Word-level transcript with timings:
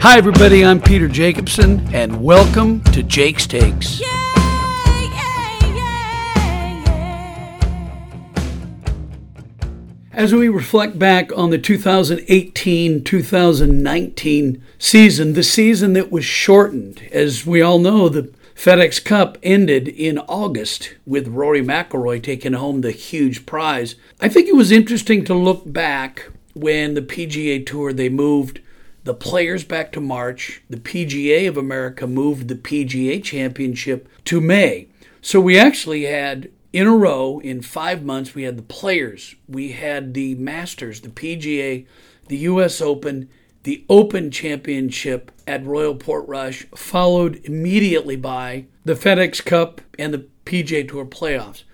Hi, 0.00 0.18
everybody. 0.18 0.64
I'm 0.64 0.80
Peter 0.80 1.06
Jacobsen, 1.06 1.94
and 1.94 2.20
welcome 2.22 2.80
to 2.84 3.04
Jake's 3.04 3.46
Takes. 3.46 4.02
As 10.10 10.34
we 10.34 10.48
reflect 10.48 10.98
back 10.98 11.30
on 11.36 11.50
the 11.50 11.58
2018 11.58 13.04
2019 13.04 14.64
season, 14.78 15.34
the 15.34 15.42
season 15.44 15.92
that 15.92 16.10
was 16.10 16.24
shortened, 16.24 17.02
as 17.12 17.46
we 17.46 17.62
all 17.62 17.78
know, 17.78 18.08
the 18.08 18.34
FedEx 18.56 19.04
Cup 19.04 19.36
ended 19.42 19.86
in 19.86 20.18
August 20.18 20.94
with 21.04 21.28
Rory 21.28 21.60
McIlroy 21.60 22.22
taking 22.22 22.54
home 22.54 22.80
the 22.80 22.90
huge 22.90 23.44
prize. 23.44 23.96
I 24.18 24.30
think 24.30 24.48
it 24.48 24.56
was 24.56 24.72
interesting 24.72 25.24
to 25.26 25.34
look 25.34 25.70
back 25.70 26.30
when 26.54 26.94
the 26.94 27.02
PGA 27.02 27.64
Tour 27.64 27.92
they 27.92 28.08
moved 28.08 28.60
the 29.04 29.12
players 29.12 29.62
back 29.62 29.92
to 29.92 30.00
March. 30.00 30.62
The 30.70 30.78
PGA 30.78 31.46
of 31.46 31.58
America 31.58 32.06
moved 32.06 32.48
the 32.48 32.54
PGA 32.54 33.22
Championship 33.22 34.08
to 34.24 34.40
May. 34.40 34.88
So 35.20 35.38
we 35.38 35.58
actually 35.58 36.04
had 36.04 36.50
in 36.72 36.86
a 36.86 36.96
row 36.96 37.40
in 37.40 37.60
5 37.60 38.04
months 38.04 38.34
we 38.34 38.44
had 38.44 38.56
the 38.56 38.62
players, 38.62 39.36
we 39.46 39.72
had 39.72 40.14
the 40.14 40.34
Masters, 40.34 41.02
the 41.02 41.10
PGA, 41.10 41.86
the 42.28 42.38
US 42.38 42.80
Open, 42.80 43.28
the 43.66 43.84
Open 43.88 44.30
Championship 44.30 45.32
at 45.44 45.66
Royal 45.66 45.96
Portrush, 45.96 46.66
followed 46.76 47.40
immediately 47.42 48.14
by 48.14 48.66
the 48.84 48.94
FedEx 48.94 49.44
Cup 49.44 49.80
and 49.98 50.14
the 50.14 50.28
PGA 50.44 50.88
Tour 50.88 51.04
playoffs. 51.04 51.64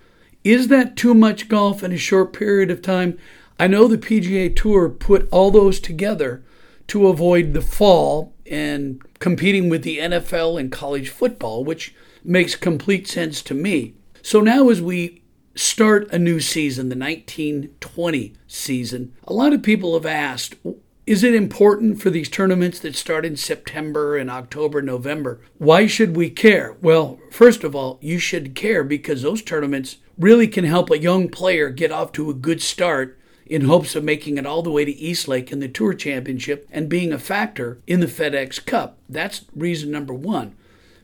Is 0.43 0.69
that 0.69 0.97
too 0.97 1.13
much 1.13 1.47
golf 1.47 1.83
in 1.83 1.91
a 1.91 1.97
short 1.97 2.33
period 2.33 2.71
of 2.71 2.81
time? 2.81 3.19
I 3.59 3.67
know 3.67 3.87
the 3.87 3.99
PGA 3.99 4.55
Tour 4.55 4.89
put 4.89 5.29
all 5.31 5.51
those 5.51 5.79
together 5.79 6.43
to 6.87 7.09
avoid 7.09 7.53
the 7.53 7.61
fall 7.61 8.33
and 8.47 8.99
competing 9.19 9.69
with 9.69 9.83
the 9.83 9.99
NFL 9.99 10.59
and 10.59 10.71
college 10.71 11.09
football, 11.09 11.63
which 11.63 11.93
makes 12.23 12.55
complete 12.55 13.07
sense 13.07 13.43
to 13.43 13.53
me. 13.53 13.93
So 14.23 14.41
now, 14.41 14.69
as 14.69 14.81
we 14.81 15.21
start 15.53 16.11
a 16.11 16.17
new 16.17 16.39
season, 16.39 16.89
the 16.89 16.97
1920 16.97 18.33
season, 18.47 19.13
a 19.27 19.33
lot 19.33 19.53
of 19.53 19.61
people 19.61 19.93
have 19.93 20.07
asked, 20.07 20.55
is 21.05 21.23
it 21.23 21.35
important 21.35 22.01
for 22.01 22.09
these 22.09 22.29
tournaments 22.29 22.79
that 22.79 22.95
start 22.95 23.25
in 23.25 23.35
September 23.35 24.15
and 24.15 24.31
October, 24.31 24.81
November? 24.81 25.41
Why 25.57 25.85
should 25.85 26.15
we 26.15 26.29
care? 26.29 26.77
Well, 26.81 27.19
first 27.29 27.65
of 27.65 27.75
all, 27.75 27.99
you 28.01 28.19
should 28.19 28.55
care 28.55 28.85
because 28.85 29.21
those 29.21 29.41
tournaments 29.41 29.97
really 30.17 30.47
can 30.47 30.63
help 30.63 30.89
a 30.89 30.97
young 30.97 31.27
player 31.27 31.69
get 31.69 31.91
off 31.91 32.13
to 32.13 32.29
a 32.29 32.33
good 32.33 32.61
start 32.61 33.19
in 33.45 33.65
hopes 33.65 33.95
of 33.95 34.03
making 34.03 34.37
it 34.37 34.45
all 34.45 34.61
the 34.61 34.71
way 34.71 34.85
to 34.85 34.91
Eastlake 34.91 35.51
in 35.51 35.59
the 35.59 35.67
Tour 35.67 35.93
Championship 35.93 36.65
and 36.71 36.87
being 36.87 37.11
a 37.11 37.19
factor 37.19 37.79
in 37.85 37.99
the 37.99 38.05
FedEx 38.05 38.65
Cup. 38.65 38.97
That's 39.09 39.45
reason 39.53 39.91
number 39.91 40.13
one. 40.13 40.55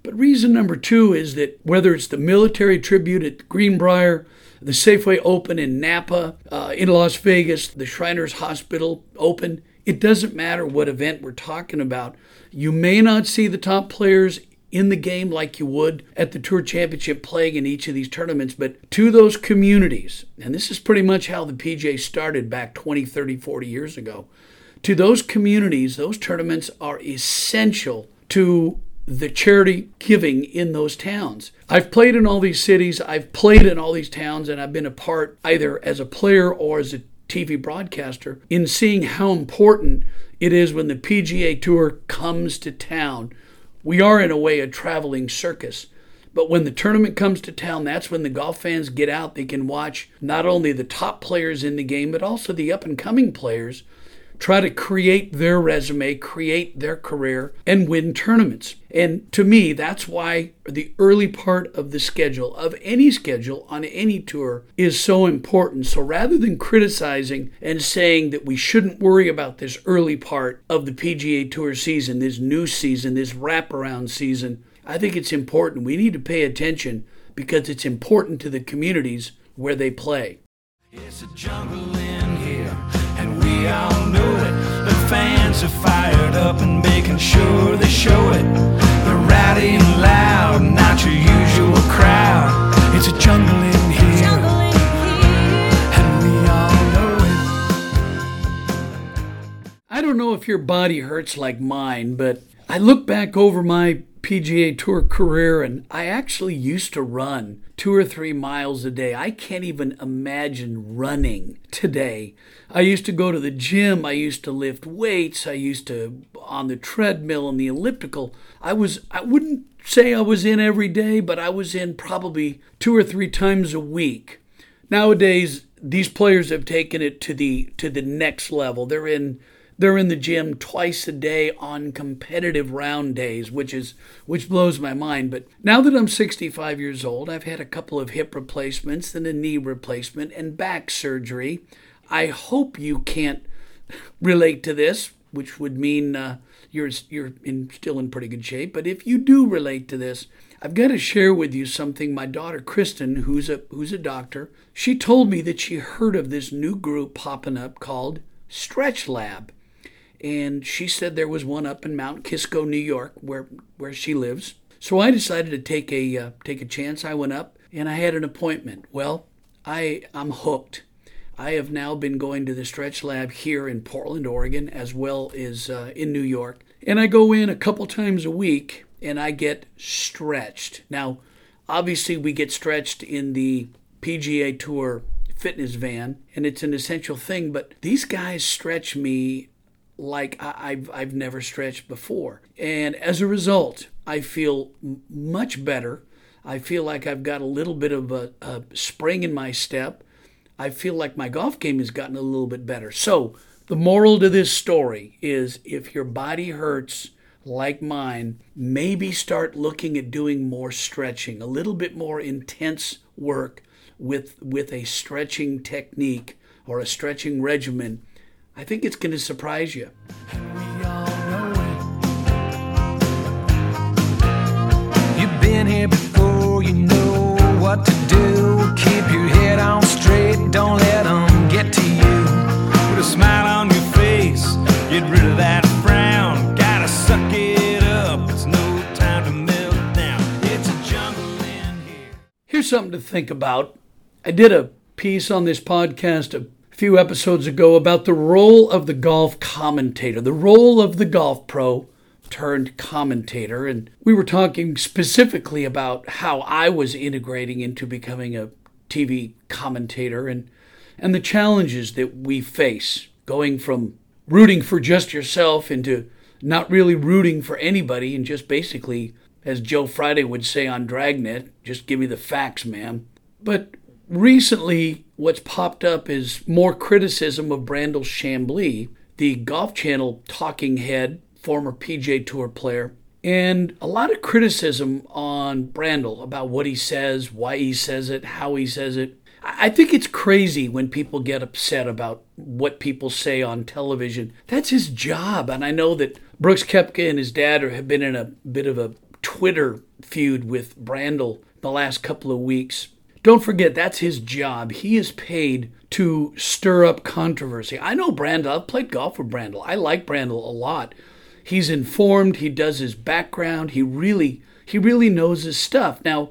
But 0.01 0.17
reason 0.17 0.53
number 0.53 0.77
two 0.77 1.13
is 1.13 1.35
that 1.35 1.59
whether 1.63 1.93
it's 1.93 2.07
the 2.07 2.17
military 2.17 2.79
tribute 2.79 3.23
at 3.23 3.49
Greenbrier, 3.49 4.25
the 4.61 4.71
Safeway 4.71 5.19
Open 5.25 5.59
in 5.59 5.81
Napa, 5.81 6.37
uh, 6.49 6.73
in 6.75 6.87
Las 6.87 7.17
Vegas, 7.17 7.67
the 7.67 7.85
Shriners 7.85 8.33
Hospital 8.33 9.03
Open, 9.17 9.61
it 9.89 9.99
doesn't 9.99 10.35
matter 10.35 10.67
what 10.67 10.87
event 10.87 11.23
we're 11.23 11.31
talking 11.31 11.81
about. 11.81 12.15
You 12.51 12.71
may 12.71 13.01
not 13.01 13.25
see 13.25 13.47
the 13.47 13.57
top 13.57 13.89
players 13.89 14.39
in 14.71 14.89
the 14.89 14.95
game 14.95 15.31
like 15.31 15.57
you 15.57 15.65
would 15.65 16.05
at 16.15 16.31
the 16.31 16.37
Tour 16.37 16.61
Championship 16.61 17.23
playing 17.23 17.55
in 17.55 17.65
each 17.65 17.87
of 17.87 17.95
these 17.95 18.07
tournaments, 18.07 18.53
but 18.53 18.91
to 18.91 19.09
those 19.09 19.35
communities, 19.35 20.25
and 20.39 20.53
this 20.53 20.69
is 20.69 20.77
pretty 20.77 21.01
much 21.01 21.25
how 21.25 21.43
the 21.43 21.53
PJ 21.53 21.99
started 22.01 22.51
back 22.51 22.75
20, 22.75 23.03
30, 23.03 23.37
40 23.37 23.65
years 23.65 23.97
ago, 23.97 24.27
to 24.83 24.93
those 24.93 25.23
communities, 25.23 25.97
those 25.97 26.19
tournaments 26.19 26.69
are 26.79 27.01
essential 27.01 28.07
to 28.29 28.79
the 29.07 29.27
charity 29.27 29.89
giving 29.97 30.43
in 30.43 30.71
those 30.71 30.95
towns. 30.95 31.51
I've 31.67 31.89
played 31.89 32.15
in 32.15 32.27
all 32.27 32.39
these 32.39 32.63
cities, 32.63 33.01
I've 33.01 33.33
played 33.33 33.65
in 33.65 33.79
all 33.79 33.93
these 33.93 34.09
towns, 34.09 34.49
and 34.49 34.61
I've 34.61 34.71
been 34.71 34.85
a 34.85 34.91
part 34.91 35.39
either 35.43 35.83
as 35.83 35.99
a 35.99 36.05
player 36.05 36.53
or 36.53 36.77
as 36.77 36.93
a 36.93 37.01
TV 37.29 37.61
broadcaster 37.61 38.39
in 38.49 38.67
seeing 38.67 39.03
how 39.03 39.31
important 39.31 40.03
it 40.39 40.51
is 40.51 40.73
when 40.73 40.87
the 40.87 40.95
PGA 40.95 41.61
Tour 41.61 41.99
comes 42.07 42.57
to 42.59 42.71
town. 42.71 43.31
We 43.83 44.01
are, 44.01 44.19
in 44.19 44.31
a 44.31 44.37
way, 44.37 44.59
a 44.59 44.67
traveling 44.67 45.29
circus. 45.29 45.87
But 46.33 46.49
when 46.49 46.63
the 46.63 46.71
tournament 46.71 47.15
comes 47.15 47.41
to 47.41 47.51
town, 47.51 47.83
that's 47.83 48.11
when 48.11 48.23
the 48.23 48.29
golf 48.29 48.61
fans 48.61 48.89
get 48.89 49.09
out. 49.09 49.35
They 49.35 49.45
can 49.45 49.67
watch 49.67 50.09
not 50.21 50.45
only 50.45 50.71
the 50.71 50.83
top 50.83 51.21
players 51.21 51.63
in 51.63 51.75
the 51.75 51.83
game, 51.83 52.11
but 52.11 52.23
also 52.23 52.53
the 52.53 52.71
up 52.71 52.83
and 52.83 52.97
coming 52.97 53.31
players 53.31 53.83
try 54.39 54.61
to 54.61 54.69
create 54.69 55.33
their 55.33 55.59
resume, 55.59 56.15
create 56.15 56.79
their 56.79 56.95
career, 56.95 57.53
and 57.67 57.89
win 57.89 58.13
tournaments. 58.13 58.75
And 58.89 59.29
to 59.33 59.43
me, 59.43 59.73
that's 59.73 60.07
why 60.07 60.53
the 60.67 60.93
early 60.97 61.27
part 61.27 61.75
of 61.75 61.91
the 61.91 61.99
schedule, 61.99 62.55
of 62.55 62.73
any 62.81 63.11
schedule 63.11 63.67
on 63.69 63.83
any 63.83 64.19
tour, 64.19 64.63
is 64.77 64.99
so 64.99 65.25
important. 65.25 65.85
So 65.85 66.01
rather 66.01 66.37
than 66.37 66.57
criticizing 66.57 67.51
and 67.61 67.81
saying 67.81 68.31
that 68.31 68.45
we 68.45 68.55
shouldn't 68.55 69.01
worry 69.01 69.27
about 69.27 69.57
this 69.57 69.77
early 69.85 70.15
part 70.15 70.63
of 70.69 70.85
the 70.85 70.93
PGA 70.93 71.51
Tour 71.51 71.75
season, 71.75 72.19
this 72.19 72.39
new 72.39 72.65
season, 72.65 73.13
this 73.13 73.33
wraparound 73.33 74.09
season, 74.09 74.63
I 74.85 74.97
think 74.97 75.15
it's 75.15 75.33
important. 75.33 75.85
We 75.85 75.97
need 75.97 76.13
to 76.13 76.19
pay 76.19 76.43
attention 76.43 77.05
because 77.35 77.69
it's 77.69 77.85
important 77.85 78.41
to 78.41 78.49
the 78.49 78.59
communities 78.59 79.33
where 79.55 79.75
they 79.75 79.91
play. 79.91 80.39
It's 80.91 81.21
a 81.21 81.27
jungle 81.35 81.95
in 81.95 82.28
we 83.59 83.67
all 83.67 84.05
know 84.05 84.35
it. 84.37 84.51
The 84.85 84.95
fans 85.09 85.63
are 85.63 85.67
fired 85.67 86.35
up 86.35 86.61
and 86.61 86.81
making 86.81 87.17
sure 87.17 87.75
they 87.75 87.89
show 87.89 88.31
it. 88.31 88.43
They're 89.03 89.15
rowdy 89.15 89.75
and 89.75 90.01
loud, 90.01 90.61
not 90.61 91.03
your 91.03 91.13
usual 91.13 91.75
crowd. 91.89 92.73
It's 92.95 93.07
a 93.07 93.17
jungle 93.19 93.55
in 93.57 93.91
here, 93.91 94.39
and 95.97 96.23
we 96.23 96.31
all 96.47 96.83
know 96.93 97.17
it. 97.25 97.39
I 99.89 100.01
don't 100.01 100.17
know 100.17 100.33
if 100.33 100.47
your 100.47 100.57
body 100.59 101.01
hurts 101.01 101.37
like 101.37 101.59
mine, 101.59 102.15
but 102.15 102.41
I 102.69 102.77
look 102.77 103.05
back 103.05 103.35
over 103.35 103.61
my 103.61 104.03
PGA 104.21 104.77
Tour 104.77 105.01
career 105.01 105.63
and 105.63 105.85
I 105.89 106.05
actually 106.05 106.55
used 106.55 106.93
to 106.93 107.01
run 107.01 107.63
two 107.77 107.93
or 107.93 108.03
three 108.03 108.33
miles 108.33 108.83
a 108.85 108.91
day. 108.91 109.15
I 109.15 109.31
can't 109.31 109.63
even 109.63 109.97
imagine 110.01 110.95
running 110.95 111.57
today. 111.71 112.35
I 112.69 112.81
used 112.81 113.05
to 113.05 113.11
go 113.11 113.31
to 113.31 113.39
the 113.39 113.51
gym, 113.51 114.05
I 114.05 114.11
used 114.11 114.43
to 114.43 114.51
lift 114.51 114.85
weights, 114.85 115.47
I 115.47 115.53
used 115.53 115.87
to 115.87 116.23
on 116.41 116.67
the 116.67 116.75
treadmill 116.75 117.47
and 117.47 117.59
the 117.59 117.67
elliptical. 117.67 118.33
I 118.61 118.73
was 118.73 118.99
I 119.11 119.21
wouldn't 119.21 119.65
say 119.85 120.13
I 120.13 120.21
was 120.21 120.45
in 120.45 120.59
every 120.59 120.87
day, 120.87 121.19
but 121.19 121.39
I 121.39 121.49
was 121.49 121.73
in 121.73 121.95
probably 121.95 122.61
two 122.79 122.95
or 122.95 123.03
three 123.03 123.29
times 123.29 123.73
a 123.73 123.79
week. 123.79 124.39
Nowadays, 124.89 125.65
these 125.81 126.09
players 126.09 126.49
have 126.49 126.65
taken 126.65 127.01
it 127.01 127.21
to 127.21 127.33
the 127.33 127.73
to 127.77 127.89
the 127.89 128.01
next 128.01 128.51
level. 128.51 128.85
They're 128.85 129.07
in 129.07 129.39
they're 129.79 129.97
in 129.97 130.09
the 130.09 130.15
gym 130.17 130.55
twice 130.55 131.07
a 131.07 131.11
day 131.13 131.51
on 131.57 131.93
competitive 131.93 132.71
round 132.71 133.15
days, 133.15 133.49
which 133.49 133.73
is 133.73 133.93
which 134.25 134.49
blows 134.49 134.77
my 134.77 134.93
mind. 134.93 135.31
But 135.31 135.47
now 135.63 135.79
that 135.79 135.95
I'm 135.95 136.09
65 136.09 136.81
years 136.81 137.05
old, 137.05 137.29
I've 137.29 137.45
had 137.45 137.61
a 137.61 137.65
couple 137.65 137.97
of 137.97 138.09
hip 138.09 138.35
replacements 138.35 139.15
and 139.15 139.25
a 139.25 139.31
knee 139.31 139.57
replacement 139.57 140.33
and 140.33 140.57
back 140.57 140.91
surgery. 140.91 141.61
I 142.11 142.27
hope 142.27 142.77
you 142.77 142.99
can't 142.99 143.45
relate 144.21 144.63
to 144.63 144.73
this, 144.73 145.11
which 145.31 145.61
would 145.61 145.77
mean 145.77 146.13
uh, 146.13 146.39
you're 146.71 146.89
you're 147.09 147.31
in, 147.45 147.69
still 147.71 147.99
in 147.99 148.11
pretty 148.11 148.27
good 148.27 148.43
shape. 148.43 148.73
But 148.73 148.85
if 148.85 149.07
you 149.07 149.17
do 149.17 149.47
relate 149.47 149.87
to 149.87 149.97
this, 149.97 150.27
I've 150.61 150.73
got 150.73 150.89
to 150.89 150.97
share 150.97 151.33
with 151.33 151.55
you 151.55 151.65
something. 151.65 152.13
My 152.13 152.25
daughter 152.25 152.59
Kristen, 152.59 153.15
who's 153.23 153.49
a 153.49 153.61
who's 153.69 153.93
a 153.93 153.97
doctor, 153.97 154.49
she 154.73 154.97
told 154.97 155.29
me 155.29 155.39
that 155.43 155.61
she 155.61 155.77
heard 155.77 156.17
of 156.17 156.29
this 156.29 156.51
new 156.51 156.75
group 156.75 157.13
popping 157.13 157.57
up 157.57 157.79
called 157.79 158.19
Stretch 158.49 159.07
Lab 159.07 159.53
and 160.21 160.65
she 160.65 160.87
said 160.87 161.15
there 161.15 161.27
was 161.27 161.45
one 161.45 161.65
up 161.65 161.85
in 161.85 161.95
Mount 161.95 162.23
Kisco, 162.23 162.65
New 162.65 162.77
York, 162.77 163.13
where 163.21 163.47
where 163.77 163.93
she 163.93 164.13
lives. 164.13 164.55
So 164.79 164.99
I 164.99 165.11
decided 165.11 165.51
to 165.51 165.59
take 165.59 165.91
a 165.91 166.17
uh, 166.17 166.31
take 166.43 166.61
a 166.61 166.65
chance. 166.65 167.03
I 167.03 167.13
went 167.13 167.33
up 167.33 167.57
and 167.71 167.89
I 167.89 167.93
had 167.93 168.15
an 168.15 168.23
appointment. 168.23 168.85
Well, 168.91 169.25
I 169.65 170.03
I'm 170.13 170.31
hooked. 170.31 170.83
I 171.37 171.51
have 171.51 171.71
now 171.71 171.95
been 171.95 172.17
going 172.17 172.45
to 172.47 172.53
the 172.53 172.65
Stretch 172.65 173.01
Lab 173.01 173.31
here 173.31 173.67
in 173.69 173.81
Portland, 173.81 174.27
Oregon, 174.27 174.69
as 174.69 174.93
well 174.93 175.31
as 175.35 175.69
uh, 175.69 175.91
in 175.95 176.11
New 176.11 176.21
York, 176.21 176.59
and 176.85 176.99
I 176.99 177.07
go 177.07 177.31
in 177.31 177.49
a 177.49 177.55
couple 177.55 177.85
times 177.85 178.25
a 178.25 178.31
week 178.31 178.85
and 179.01 179.19
I 179.19 179.31
get 179.31 179.65
stretched. 179.77 180.83
Now, 180.89 181.19
obviously, 181.67 182.17
we 182.17 182.33
get 182.33 182.51
stretched 182.51 183.03
in 183.03 183.33
the 183.33 183.69
PGA 184.01 184.59
Tour 184.59 185.03
fitness 185.35 185.75
van, 185.75 186.17
and 186.35 186.45
it's 186.45 186.63
an 186.63 186.73
essential 186.73 187.15
thing. 187.15 187.51
But 187.51 187.73
these 187.81 188.05
guys 188.05 188.43
stretch 188.43 188.95
me 188.95 189.49
like 189.99 190.41
I've, 190.41 190.89
I've 190.93 191.13
never 191.13 191.41
stretched 191.41 191.87
before. 191.87 192.41
And 192.57 192.95
as 192.95 193.21
a 193.21 193.27
result, 193.27 193.87
I 194.07 194.21
feel 194.21 194.71
much 195.09 195.63
better. 195.63 196.03
I 196.43 196.59
feel 196.59 196.83
like 196.83 197.05
I've 197.05 197.23
got 197.23 197.41
a 197.41 197.45
little 197.45 197.75
bit 197.75 197.91
of 197.91 198.11
a, 198.11 198.31
a 198.41 198.63
spring 198.73 199.23
in 199.23 199.33
my 199.33 199.51
step. 199.51 200.03
I 200.57 200.69
feel 200.69 200.93
like 200.93 201.17
my 201.17 201.29
golf 201.29 201.59
game 201.59 201.79
has 201.79 201.91
gotten 201.91 202.15
a 202.15 202.21
little 202.21 202.47
bit 202.47 202.65
better. 202.65 202.91
So, 202.91 203.35
the 203.67 203.75
moral 203.75 204.17
to 204.19 204.29
this 204.29 204.51
story 204.51 205.19
is 205.21 205.59
if 205.63 205.93
your 205.93 206.03
body 206.03 206.49
hurts 206.49 207.11
like 207.45 207.81
mine, 207.81 208.41
maybe 208.55 209.11
start 209.11 209.55
looking 209.55 209.95
at 209.95 210.09
doing 210.09 210.49
more 210.49 210.71
stretching, 210.71 211.41
a 211.41 211.45
little 211.45 211.75
bit 211.75 211.95
more 211.95 212.19
intense 212.19 212.97
work 213.15 213.61
with 213.99 214.41
with 214.41 214.73
a 214.73 214.85
stretching 214.85 215.61
technique 215.61 216.39
or 216.65 216.79
a 216.79 216.85
stretching 216.85 217.41
regimen. 217.41 218.01
I 218.59 218.65
think 218.65 218.83
it's 218.83 218.97
going 218.97 219.13
to 219.13 219.19
surprise 219.19 219.73
you. 219.73 219.89
You've 225.17 225.39
been 225.39 225.65
here 225.65 225.87
before, 225.87 226.61
you 226.61 226.73
know 226.73 227.37
what 227.61 227.85
to 227.85 227.91
do. 228.09 228.75
Keep 228.75 229.13
your 229.13 229.29
head 229.29 229.59
on 229.59 229.81
straight, 229.83 230.51
don't 230.51 230.77
let 230.77 231.03
them 231.03 231.47
get 231.47 231.71
to 231.71 231.89
you. 231.89 232.25
Put 232.89 232.99
a 232.99 233.03
smile 233.03 233.47
on 233.47 233.69
your 233.69 233.81
face, 233.93 234.45
get 234.89 235.09
rid 235.09 235.23
of 235.23 235.37
that 235.37 235.65
frown. 235.81 236.53
Gotta 236.55 236.89
suck 236.89 237.31
it 237.31 237.81
up, 237.83 238.29
it's 238.29 238.45
no 238.45 238.83
time 238.93 239.23
to 239.23 239.31
melt 239.31 239.95
down. 239.95 240.21
It's 240.43 240.67
a 240.67 240.83
jungle 240.83 241.23
in 241.45 241.79
here. 241.87 242.11
Here's 242.45 242.67
something 242.67 242.91
to 242.91 242.99
think 242.99 243.31
about. 243.31 243.79
I 244.25 244.31
did 244.31 244.51
a 244.51 244.71
piece 244.97 245.31
on 245.31 245.45
this 245.45 245.61
podcast 245.61 246.33
a 246.33 246.47
few 246.79 246.97
episodes 246.97 247.45
ago 247.45 247.75
about 247.75 248.05
the 248.05 248.13
role 248.13 248.71
of 248.71 248.85
the 248.85 248.93
golf 248.93 249.37
commentator, 249.41 250.21
the 250.21 250.31
role 250.31 250.79
of 250.79 250.95
the 250.95 251.03
golf 251.03 251.45
pro 251.45 251.85
turned 252.29 252.77
commentator. 252.77 253.67
And 253.67 253.89
we 254.05 254.13
were 254.13 254.23
talking 254.23 254.77
specifically 254.77 255.65
about 255.65 256.07
how 256.07 256.39
I 256.39 256.69
was 256.69 256.95
integrating 256.95 257.59
into 257.59 257.85
becoming 257.85 258.37
a 258.37 258.51
TV 258.89 259.33
commentator 259.49 260.29
and, 260.29 260.49
and 260.97 261.13
the 261.13 261.19
challenges 261.19 261.95
that 261.95 262.15
we 262.15 262.39
face 262.39 263.09
going 263.25 263.59
from 263.59 263.99
rooting 264.25 264.61
for 264.61 264.79
just 264.79 265.11
yourself 265.11 265.69
into 265.69 266.09
not 266.41 266.71
really 266.71 266.95
rooting 266.95 267.41
for 267.41 267.57
anybody 267.57 268.15
and 268.15 268.23
just 268.23 268.47
basically, 268.47 269.13
as 269.43 269.59
Joe 269.59 269.85
Friday 269.85 270.23
would 270.23 270.45
say 270.45 270.65
on 270.65 270.87
Dragnet, 270.87 271.51
just 271.61 271.87
give 271.87 271.99
me 271.99 272.05
the 272.05 272.15
facts, 272.15 272.63
ma'am. 272.63 273.05
But 273.43 273.75
recently, 274.09 275.05
what's 275.15 275.39
popped 275.39 275.83
up 275.83 276.09
is 276.09 276.45
more 276.47 276.73
criticism 276.73 277.51
of 277.51 277.61
Brandel 277.61 278.01
Chamblee, 278.01 278.89
the 279.17 279.35
Golf 279.35 279.73
Channel 279.73 280.23
talking 280.27 280.77
head 280.77 281.21
former 281.41 281.71
PGA 281.71 282.25
Tour 282.25 282.49
player, 282.49 282.93
and 283.23 283.75
a 283.81 283.87
lot 283.87 284.11
of 284.11 284.21
criticism 284.21 285.05
on 285.09 285.67
Brandel 285.67 286.21
about 286.23 286.49
what 286.49 286.65
he 286.65 286.75
says, 286.75 287.31
why 287.31 287.57
he 287.57 287.73
says 287.73 288.09
it, 288.09 288.25
how 288.25 288.55
he 288.55 288.65
says 288.65 288.97
it. 288.97 289.15
I 289.41 289.69
think 289.69 289.93
it's 289.93 290.07
crazy 290.07 290.67
when 290.67 290.89
people 290.89 291.21
get 291.21 291.41
upset 291.41 291.87
about 291.87 292.23
what 292.35 292.79
people 292.79 293.09
say 293.09 293.41
on 293.41 293.63
television. 293.63 294.33
That's 294.47 294.69
his 294.69 294.89
job. 294.89 295.49
And 295.49 295.63
I 295.63 295.71
know 295.71 295.95
that 295.95 296.19
Brooks 296.39 296.63
Koepka 296.63 297.09
and 297.09 297.17
his 297.17 297.31
dad 297.31 297.61
have 297.61 297.87
been 297.87 298.01
in 298.01 298.15
a 298.17 298.25
bit 298.25 298.67
of 298.67 298.77
a 298.77 298.95
Twitter 299.21 299.81
feud 300.01 300.43
with 300.43 300.77
Brandel 300.77 301.41
the 301.61 301.71
last 301.71 302.03
couple 302.03 302.31
of 302.31 302.39
weeks. 302.39 302.89
Don't 303.21 303.43
forget, 303.43 303.75
that's 303.75 303.99
his 303.99 304.19
job. 304.19 304.71
He 304.71 304.95
is 304.95 305.11
paid 305.11 305.71
to 305.91 306.33
stir 306.37 306.85
up 306.85 307.03
controversy. 307.03 307.79
I 307.79 307.93
know 307.93 308.11
Brandel. 308.11 308.61
I've 308.61 308.67
played 308.67 308.91
golf 308.91 309.17
with 309.17 309.29
Brandel. 309.29 309.63
I 309.65 309.75
like 309.75 310.05
Brandel 310.05 310.43
a 310.43 310.51
lot. 310.51 310.95
He's 311.43 311.69
informed, 311.69 312.37
he 312.37 312.49
does 312.49 312.79
his 312.79 312.93
background, 312.93 313.71
he 313.71 313.81
really 313.81 314.43
he 314.65 314.77
really 314.77 315.09
knows 315.09 315.43
his 315.43 315.57
stuff. 315.57 315.99
Now, 316.05 316.29